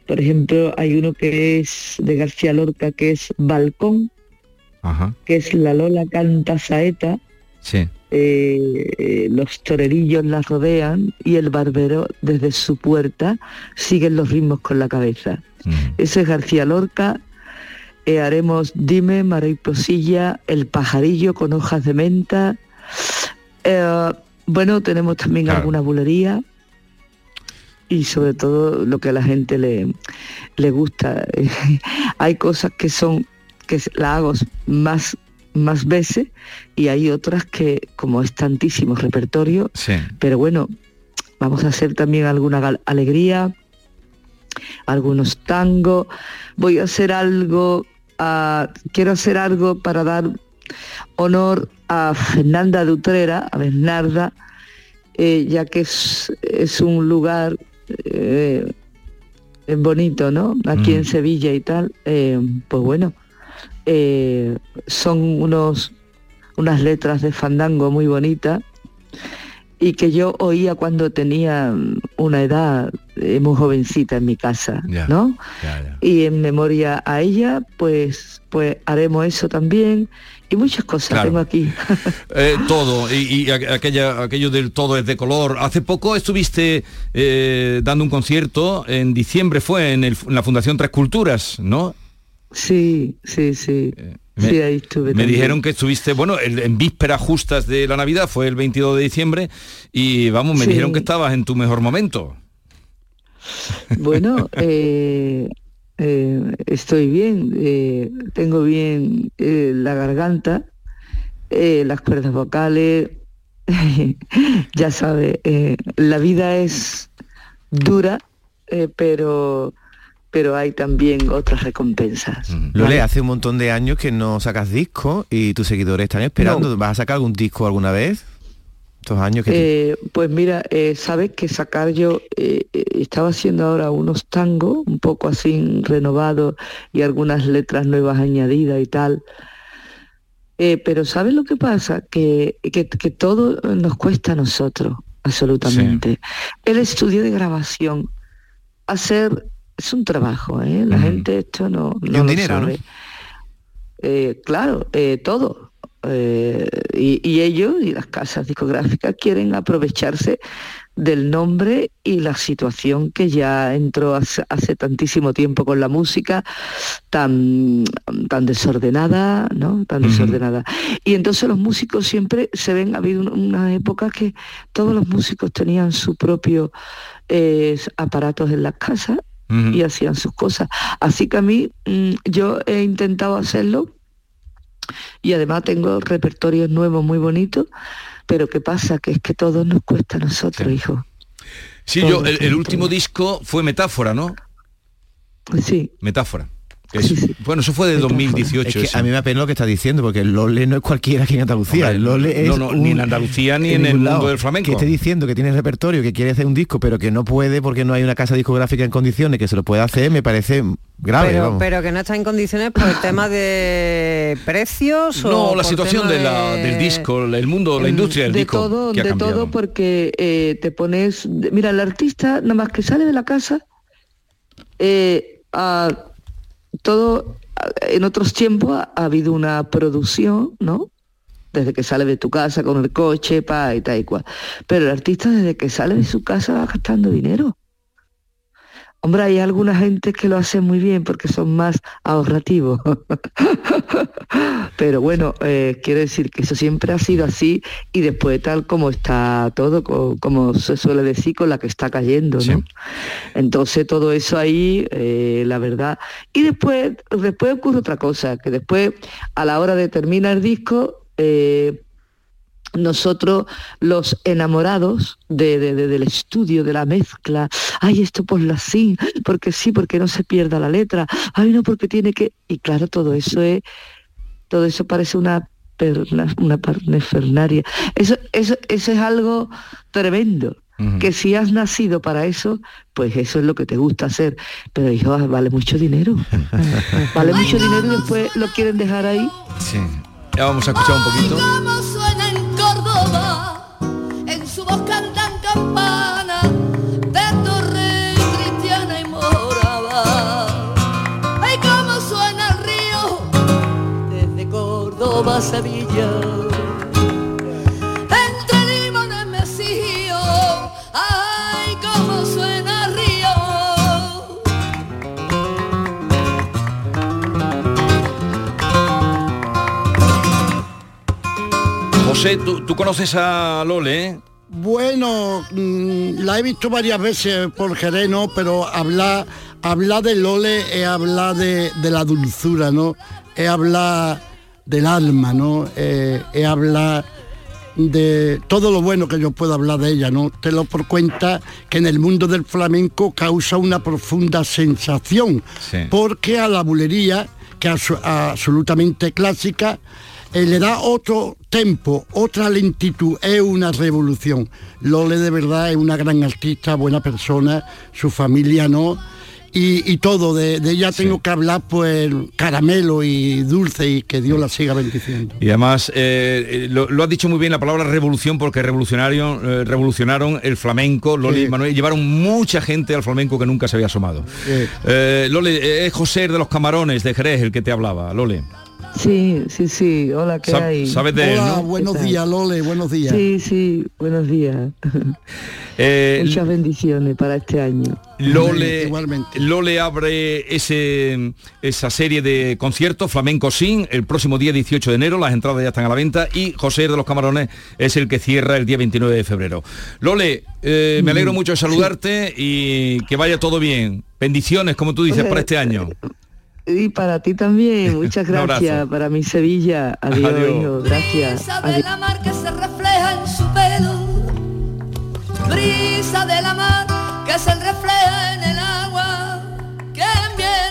[0.07, 4.11] Por ejemplo, hay uno que es de García Lorca, que es Balcón,
[4.83, 5.15] Ajá.
[5.25, 7.19] que es La Lola canta saeta,
[7.61, 7.87] Sí.
[8.11, 13.39] eh, eh, los torerillos la rodean y el barbero desde su puerta
[13.77, 15.43] siguen los ritmos con la cabeza.
[15.99, 17.21] Ese es García Lorca.
[18.07, 22.57] Eh, haremos Dime, Mariposilla, El pajarillo con hojas de menta.
[23.65, 24.13] Eh,
[24.47, 25.59] bueno, tenemos también Claro.
[25.61, 26.41] alguna bulería
[27.91, 29.93] y sobre todo lo que a la gente le,
[30.57, 31.27] le gusta.
[32.19, 33.27] hay cosas que son
[33.67, 34.33] que la hago
[34.67, 35.17] más
[35.55, 36.29] más veces
[36.77, 39.95] y hay otras que como es tantísimo repertorio Sí.
[40.19, 40.69] pero bueno
[41.41, 43.55] vamos a hacer también alguna alegría
[44.87, 46.07] algunos tangos.
[46.57, 47.85] Voy a hacer algo,
[48.19, 50.31] ah, quiero hacer algo para dar
[51.17, 54.33] honor a Fernanda de Utrera, a Bernarda,
[55.15, 57.57] eh, ya que es, es un lugar
[58.05, 58.71] eh,
[59.77, 60.55] bonito, ¿no?
[60.67, 61.05] Aquí en Mm.
[61.05, 61.93] Sevilla y tal.
[62.05, 62.39] eh,
[62.69, 63.13] pues bueno,
[63.87, 64.57] eh,
[64.87, 65.93] son unos
[66.57, 68.61] unas letras de fandango muy bonitas
[69.81, 74.83] y que yo oía cuando tenía mm, una edad eh, muy jovencita en mi casa,
[75.09, 75.37] ¿no?
[76.01, 80.09] Y en memoria a ella, pues, pues haremos eso también
[80.51, 81.25] y muchas cosas Claro.
[81.29, 81.71] tengo aquí.
[82.35, 85.57] Eh, todo, y, y aqu- aquella, aquello del todo es de color.
[85.61, 90.77] Hace poco estuviste eh, dando un concierto, en diciembre fue, en, el- en la Fundación
[90.77, 91.95] Tres Culturas, ¿no?
[92.53, 93.93] Sí, sí, sí.
[94.39, 95.07] Me, sí, ahí estuve.
[95.11, 95.29] me también.
[95.31, 99.03] dijeron que estuviste, bueno, el- en vísperas justas de la Navidad, fue el 22 de
[99.03, 99.51] diciembre,
[99.93, 100.71] y vamos, me Sí.
[100.71, 102.37] dijeron que estabas en tu mejor momento.
[103.99, 105.49] Bueno, eh,
[105.99, 110.65] eh, estoy bien, eh, tengo bien la garganta,
[111.51, 113.11] las cuerdas vocales,
[114.77, 117.11] ya sabe, eh, la vida es
[117.71, 118.19] dura,
[118.97, 119.75] pero
[120.31, 122.51] pero hay también otras recompensas.
[122.75, 126.77] Lole, hace un montón de años que no sacas disco y tus seguidores están esperando.
[126.77, 128.25] ¿Vas a sacar algún disco alguna vez?
[129.01, 129.91] Estos años que...
[129.93, 134.99] Eh, pues mira, eh, sabes que sacar yo eh, estaba haciendo ahora unos tangos un
[134.99, 136.57] poco así renovados
[136.93, 139.23] y algunas letras nuevas añadidas y tal.
[140.59, 142.03] Eh, pero ¿sabes lo que pasa?
[142.11, 146.19] Que, que- que todo nos cuesta a nosotros, absolutamente.
[146.65, 148.11] El estudio de grabación,
[148.89, 149.47] hacer,
[149.79, 150.85] es un trabajo, ¿eh?
[150.87, 152.67] La gente esto no, Y no un lo dinero, ¿no?
[152.67, 152.81] sabe.
[154.03, 155.73] Eh, claro, eh, todo.
[156.05, 160.39] Eh, y, y ellos y las casas discográficas quieren aprovecharse
[160.95, 166.45] del nombre y la situación que ya entró hace, hace tantísimo tiempo con la música
[167.11, 167.85] tan,
[168.29, 169.85] tan desordenada, ¿no?
[169.87, 170.65] Tan desordenada.
[171.05, 174.35] Y entonces los músicos siempre se ven, ha habido un- una época que
[174.73, 176.71] todos los músicos tenían su propio
[177.97, 179.19] aparatos en las casas
[179.49, 180.69] y hacían sus cosas.
[181.01, 183.95] Así que a mí mm, yo he intentado hacerlo
[185.23, 187.67] y además tengo repertorios nuevos muy bonitos,
[188.27, 188.99] pero ¿qué pasa?
[188.99, 191.05] Que es que todo nos cuesta a nosotros, hijo.
[191.85, 194.35] Sí, yo, el, último disco fue Metáfora, ¿no?
[195.63, 195.93] Sí.
[196.01, 196.49] Metáfora.
[196.91, 198.69] Que es- Bueno, eso fue de 2018.
[198.69, 198.99] Es que ese.
[198.99, 201.35] a mí me apena lo que está diciendo, porque el Lole no es cualquiera aquí
[201.35, 201.87] en Andalucía.
[201.87, 204.29] Hombre, el Lole es no, no, ni en Andalucía ni en el mundo lado.
[204.29, 204.67] del flamenco.
[204.67, 207.61] Que esté diciendo que tiene repertorio, que quiere hacer un disco, pero que no puede
[207.61, 210.63] porque no hay una casa discográfica en condiciones que se lo pueda hacer, me parece
[210.99, 211.29] grave.
[211.29, 211.59] pero, vamos.
[211.59, 216.09] pero que no está en condiciones por el tema de precios o No, la situación
[216.09, 218.57] de la- de- del disco, el mundo, la industria del de disco.
[218.69, 219.33] todo, que ha de cambiado.
[219.35, 223.61] todo porque eh, te pones, mira, el artista nada más que sale de la casa,
[224.79, 226.05] eh, a-
[226.83, 227.37] todo
[227.83, 230.91] en otros tiempos ha habido una producción, ¿no?
[231.53, 234.25] Desde que sale de tu casa con el coche, pa y tal y cual.
[234.67, 237.57] Pero el artista desde que sale de su casa va gastando dinero.
[239.01, 242.81] Hombre, hay alguna gente que lo hace muy bien porque son más ahorrativos.
[244.77, 247.63] Pero bueno, eh, quiero decir que eso siempre ha sido así
[247.93, 251.91] y después tal como está todo, co- como se suele decir, con la que está
[251.91, 252.63] cayendo, ¿no?
[253.35, 255.99] Entonces todo eso ahí, eh, la verdad.
[256.33, 258.93] Y después, después ocurre otra cosa, que después
[259.35, 261.83] a la hora de terminar el disco, eh,
[262.75, 263.47] nosotros
[263.81, 267.49] los enamorados de, de- de- del estudio, de la mezcla,
[267.81, 271.63] ay, esto por la sí, porque sí, porque no se pierda la letra, ay, no,
[271.63, 272.33] porque tiene que...
[272.47, 273.63] Y claro, todo eso es,
[274.49, 277.63] todo eso parece una perna- una parnefernaria.
[277.95, 279.49] Eso, eso, eso es algo
[279.91, 280.57] tremendo.
[281.01, 282.61] Que si has nacido para eso,
[282.95, 284.37] pues eso es lo que te gusta hacer.
[284.73, 286.15] Pero hijo, vale mucho dinero.
[287.17, 289.29] vale mucho dinero y después lo quieren dejar ahí.
[289.59, 289.79] Sí.
[290.37, 291.37] Ya vamos a escuchar un poquito.
[305.39, 306.11] A Sevilla.
[308.25, 310.19] Entre limones mesío,
[310.93, 313.35] ay, cómo suena el río.
[322.09, 324.21] José, ¿tú, tú conoces a Lole, ¿eh?
[324.49, 328.29] Bueno, mm, la he visto varias veces por Jerez, ¿no?
[328.35, 329.27] Pero hablar,
[329.63, 332.97] hablar de Lole es hablar de, de la dulzura, ¿no?
[333.37, 334.28] Es hablar
[334.69, 335.67] del alma, ¿no?
[335.77, 337.05] Eh, es hablar
[337.75, 340.31] de todo lo bueno que yo puedo hablar de ella, ¿no?
[340.31, 341.41] Te lo por cuenta
[341.71, 345.43] que en el mundo del flamenco causa una profunda sensación,
[345.89, 349.79] porque a la bulería, que es absolutamente clásica,
[350.35, 354.51] eh, le da otro tempo, otra lentitud, es una revolución.
[354.83, 357.65] Lole de verdad es una gran artista, buena persona,
[357.95, 358.99] su familia no
[359.53, 360.35] y, todo.
[360.35, 365.35] De, ella tengo que hablar pues caramelo y dulce y que Dios la siga bendiciendo.
[365.41, 370.41] Y además eh, lo, has dicho muy bien la palabra revolución porque revolucionaron, eh, revolucionaron
[370.43, 374.25] el flamenco, Loli y Manuel, llevaron mucha gente al flamenco que nunca se había asomado.
[374.85, 378.43] Eh, Lole, es José de los Camarones de Jerez el que te hablaba, Lole.
[378.99, 380.13] Sí, sí, sí.
[380.13, 380.87] Hola, ¿qué hay?
[380.89, 383.15] ¿Sabes de Hola, buenos días, Lole, buenos días.
[383.15, 384.71] Sí, sí, buenos días.
[385.81, 387.97] Eh, Muchas bendiciones para este año.
[388.19, 388.91] Lole,
[389.37, 395.19] Lole abre ese, esa serie de conciertos, Flamenco Sin, el próximo día 18 de enero,
[395.19, 398.19] las entradas ya están a la venta y José de los Camarones es el que
[398.19, 399.63] cierra el día 29 de febrero.
[400.01, 404.03] Lole, eh, me alegro mucho de saludarte y que vaya todo bien.
[404.19, 405.91] Bendiciones, como tú dices, para este año.
[406.69, 408.87] Y para ti también, muchas gracias.
[408.89, 409.99] Para mi Sevilla.
[410.01, 411.47] Adiós, gracias.
[411.47, 414.09] de la mar que se refleja en su pelo.
[415.49, 416.87] Brisa de la mar
[417.27, 419.43] que se refleja en el agua.
[419.95, 420.69] ¿Quién viene?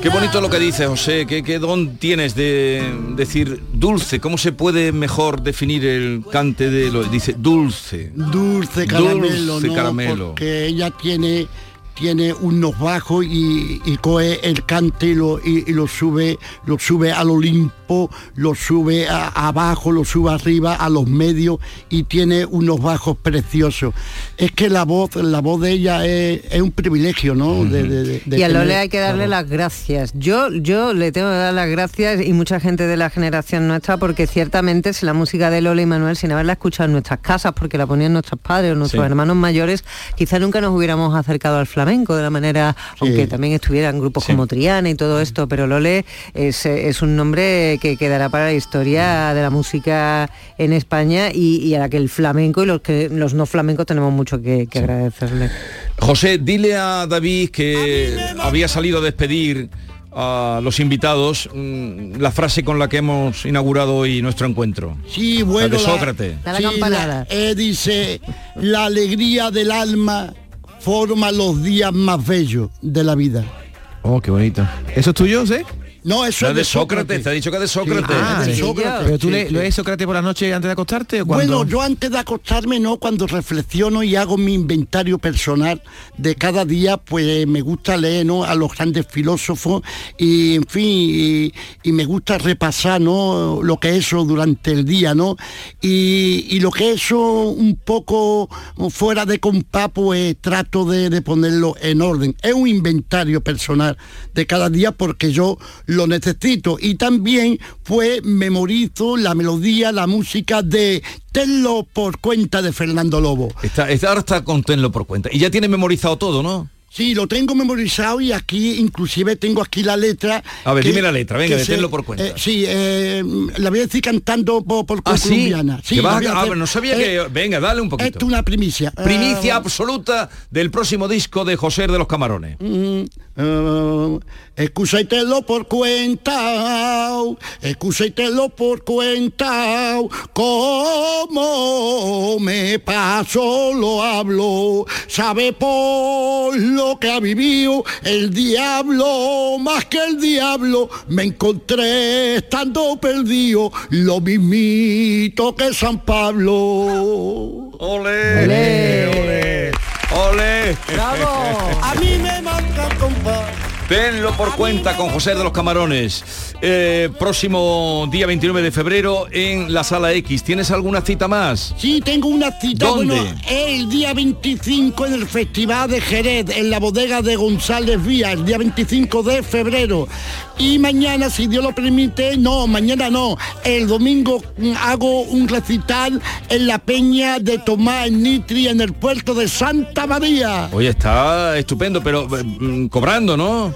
[0.00, 4.52] Qué bonito lo que dice José, qué, qué don tienes de decir dulce, ¿cómo se
[4.52, 8.12] puede mejor definir el cante de lo dice dulce?
[8.14, 10.26] Dulce caramelo, dulce caramelo.
[10.28, 11.48] porque ella tiene
[11.96, 17.30] tiene unos bajos y, coge el cante y lo, y, lo sube lo sube al
[17.30, 23.94] Olimpo, lo sube abajo, lo sube arriba, a los medios y tiene unos bajos preciosos.
[24.36, 27.64] Es que la voz, la voz de ella es, un privilegio, ¿no?
[27.64, 30.12] y a Lole hay que darle las gracias.
[30.14, 33.96] Yo, yo le tengo que dar las gracias y mucha gente de la generación nuestra,
[33.96, 37.52] porque ciertamente si la música de Lola y Manuel, sin haberla escuchado en nuestras casas,
[37.54, 39.84] porque la ponían nuestros padres o nuestros hermanos mayores,
[40.14, 44.48] quizá nunca nos hubiéramos acercado al flamenco de la manera, aunque también estuvieran grupos como
[44.48, 49.42] Triana y todo esto, pero Lole es, un nombre que quedará para la historia de
[49.42, 50.28] la música
[50.58, 54.12] en España y, a la que el flamenco y los, que, los no flamencos tenemos
[54.12, 55.50] mucho que, agradecerle.
[55.98, 59.70] José, dile a David que había salido a despedir
[60.12, 64.96] a los invitados mm, la frase con la que hemos inaugurado hoy nuestro encuentro.
[65.08, 65.68] Sí, bueno.
[65.68, 66.36] de Sócrates.
[66.44, 68.20] La, eh, dice,
[68.56, 70.32] la alegría del alma
[70.86, 73.44] forma los días más bellos de la vida.
[74.02, 74.64] Oh, qué bonito.
[74.94, 75.56] ¿Eso es tuyo, sí?
[76.06, 77.20] No, eso es de, Sócrates.
[77.20, 78.16] Te ha dicho que es de Sócrates.
[78.16, 79.06] Ah, de Sócrates.
[79.06, 82.12] ¿Pero tú le, lees Sócrates por la noche antes de acostarte o Bueno, yo antes
[82.12, 85.82] de acostarme no, cuando reflexiono y hago mi inventario personal
[86.16, 88.44] de cada día, pues me gusta leer ¿no?
[88.44, 89.82] a los grandes filósofos
[90.16, 91.52] y en fin,
[91.82, 93.60] y, me gusta repasar ¿no?
[93.64, 95.36] lo que es eso durante el día, ¿no?
[95.80, 98.48] Y, lo que es eso un poco
[98.90, 102.36] fuera de compás, pues trato de, de ponerlo en orden.
[102.42, 103.98] Es un inventario personal
[104.34, 105.58] de cada día porque yo
[105.95, 106.78] lo necesito.
[106.80, 113.48] Y también pues memorizo la melodía, la música de Tenlo por cuenta de Fernando Lobo.
[113.62, 115.28] Está, está, ahora está con Tenlo por cuenta.
[115.32, 116.68] Y ya tiene memorizado todo, ¿no?
[116.96, 120.42] Sí, lo tengo memorizado y aquí inclusive tengo aquí la letra.
[120.64, 122.24] A ver, dime la letra, venga, tenlo por cuenta.
[122.24, 123.22] Eh, sí, eh,
[123.58, 125.78] la voy a decir cantando por, por ¿Ah, colombiana.
[125.84, 127.16] Sí, a, no sabía que...
[127.16, 128.08] Eh, venga, dale un poquito.
[128.08, 128.92] Esto es una primicia.
[128.92, 132.56] Primicia absoluta del próximo disco de José de los Camarones.
[132.60, 133.04] Uh,
[135.26, 137.10] lo por cuenta,
[138.30, 139.98] lo por cuenta,
[140.32, 149.98] como me paso lo hablo, sabe por lo que ha vivido el diablo, más que
[150.04, 156.52] el diablo, me encontré estando perdido, lo mismito que San Pablo.
[157.78, 158.44] ¡Ole!
[158.44, 159.08] ¡Ole!
[159.08, 159.72] ¡Ole!
[160.12, 160.76] ¡Ole!
[160.92, 161.58] ¡Bravo!
[161.82, 163.55] A mí me marca compadre.
[163.88, 166.24] Tenlo por cuenta con José de los Camarones.
[166.60, 170.42] Eh, próximo día 29 de febrero en la Sala X.
[170.42, 171.72] ¿Tienes alguna cita más?
[171.78, 172.86] Sí, tengo una cita.
[172.86, 173.34] ¿Dónde?
[173.48, 178.44] el día 25 en el Festival de Jerez, en la bodega de González Vía, el
[178.44, 180.08] día 25 de febrero.
[180.58, 186.20] Y mañana, si Dios lo permite, no, mañana no, el domingo mm, hago un recital
[186.48, 190.70] en la peña de Tomás Nitri en el puerto de Santa María.
[190.72, 193.75] Oye, está estupendo, pero mm, cobrando, ¿no?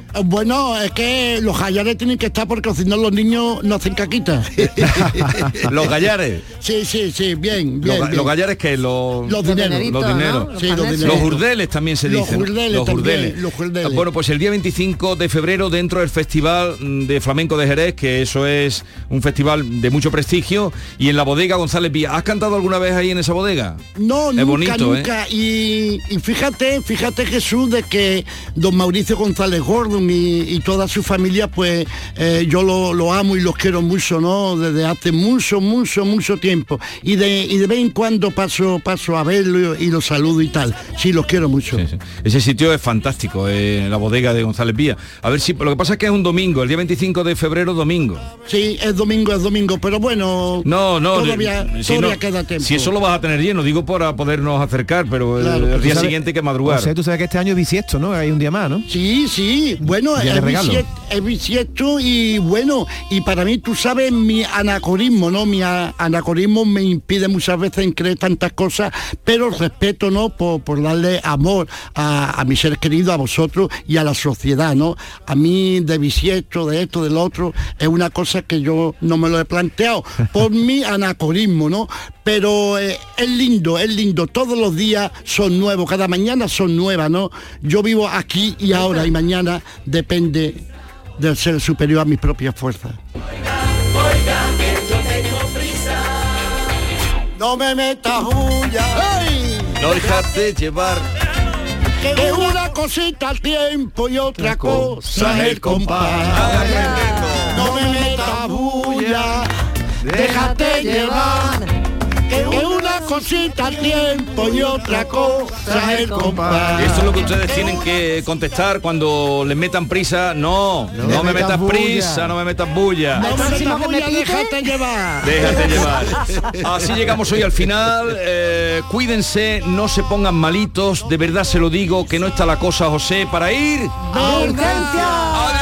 [0.25, 3.93] Bueno, es que los gallares tienen que estar porque si no los niños no hacen
[3.95, 4.43] caquita.
[5.71, 6.41] los gallares.
[6.59, 7.99] Sí, sí, sí, bien, bien.
[7.99, 8.17] Los, bien.
[8.17, 9.79] los gallares que los Los dineros.
[9.91, 10.47] los dineros.
[10.59, 11.01] Sí, los dineros.
[11.01, 12.37] Los urdeles también se Los dice.
[12.37, 12.43] ¿no?
[12.43, 13.37] urdeles Los también, urdeles.
[13.41, 13.93] los urdeles.
[13.93, 17.93] Bueno, pues el día 25 de febrero dentro del Festival mm, de Flamenco de Jerez,
[17.95, 22.15] que eso es un festival de mucho prestigio, y en la bodega González Vía.
[22.15, 23.77] ¿Has cantado alguna vez ahí en esa bodega?
[23.97, 24.97] No, Es nunca, bonito, ¿eh?
[24.97, 25.27] nunca.
[25.29, 29.61] Y, y fíjate, fíjate Jesús, de que don Mauricio González
[30.09, 31.85] Y, y toda su familia, pues
[32.17, 34.57] eh, yo lo, lo amo y los quiero mucho, ¿no?
[34.57, 36.79] Desde hace mucho, mucho, mucho tiempo.
[37.03, 40.47] Y de, y de vez en cuando paso, paso a verlo y los saludo y
[40.47, 40.75] tal.
[40.97, 41.77] Sí, los quiero mucho.
[42.23, 44.97] Ese sitio es fantástico, eh, la bodega de González Vía.
[45.21, 47.35] A ver si, lo que pasa es que es un domingo, el día 25 de
[47.35, 48.17] febrero domingo.
[48.47, 52.43] Sí, es domingo, es domingo, pero bueno, No, no, todavía, de- si, todavía no- queda
[52.43, 52.65] tiempo.
[52.65, 55.81] si eso lo vas a ser lleno, digo para podernos acercar, pero el- Claro, el,
[55.81, 56.79] día sabes- siguiente que madrugar.
[56.79, 58.13] O sea, tú sabes que este año es bisiesto, ¿no?
[58.13, 58.81] Hay un día más, ¿no?
[58.87, 59.90] Sí, sí, bueno,
[60.21, 65.45] De es bisiesto y bueno, y para mí, tú sabes, mi anacorismo, ¿no?
[65.45, 68.93] Mi anacorismo me impide muchas veces en creer tantas cosas,
[69.25, 70.29] pero respeto, ¿no?
[70.29, 74.73] Por, por darle amor a, a mis seres queridos, a vosotros y a la sociedad,
[74.73, 74.95] ¿no?
[75.25, 79.29] A mí de bisiesto, de esto, del otro, es una cosa que yo no me
[79.29, 81.89] lo he planteado por mi anacorismo, ¿no?
[82.23, 87.09] Pero eh, es lindo, es lindo, todos los días son nuevos, cada mañana son nuevas,
[87.09, 87.31] ¿no?
[87.61, 90.55] Yo vivo aquí y ahora y mañana depende
[91.17, 92.91] del ser superior a mis propias fuerzas.
[93.13, 96.03] Oiga, que yo tengo prisa.
[97.37, 99.21] No me metas bulla.
[99.21, 99.57] ¡Ey!
[99.81, 100.97] No dejate llevar.
[102.01, 106.67] Que una cosita al tiempo y otra cosa el compás.
[107.55, 109.43] No me metas bulla.
[110.03, 111.80] Déjate llevar.
[112.31, 116.81] Que una cosita al tiempo y otra cosa el compás.
[116.81, 120.33] Esto es lo que ustedes tienen que contestar cuando les metan prisa.
[120.33, 121.73] No, no, me metas bulla.
[121.73, 123.19] prisa, no me metas bulla.
[123.19, 125.25] No me metas bulla, déjate llevar.
[125.25, 126.05] Déjate llevar.
[126.63, 128.15] Así llegamos hoy al final.
[128.17, 131.09] Eh, cuídense, no se pongan malitos.
[131.09, 133.81] De verdad se lo digo, que no está la cosa, José, para ir.
[133.81, 135.60] ¡De urgencia!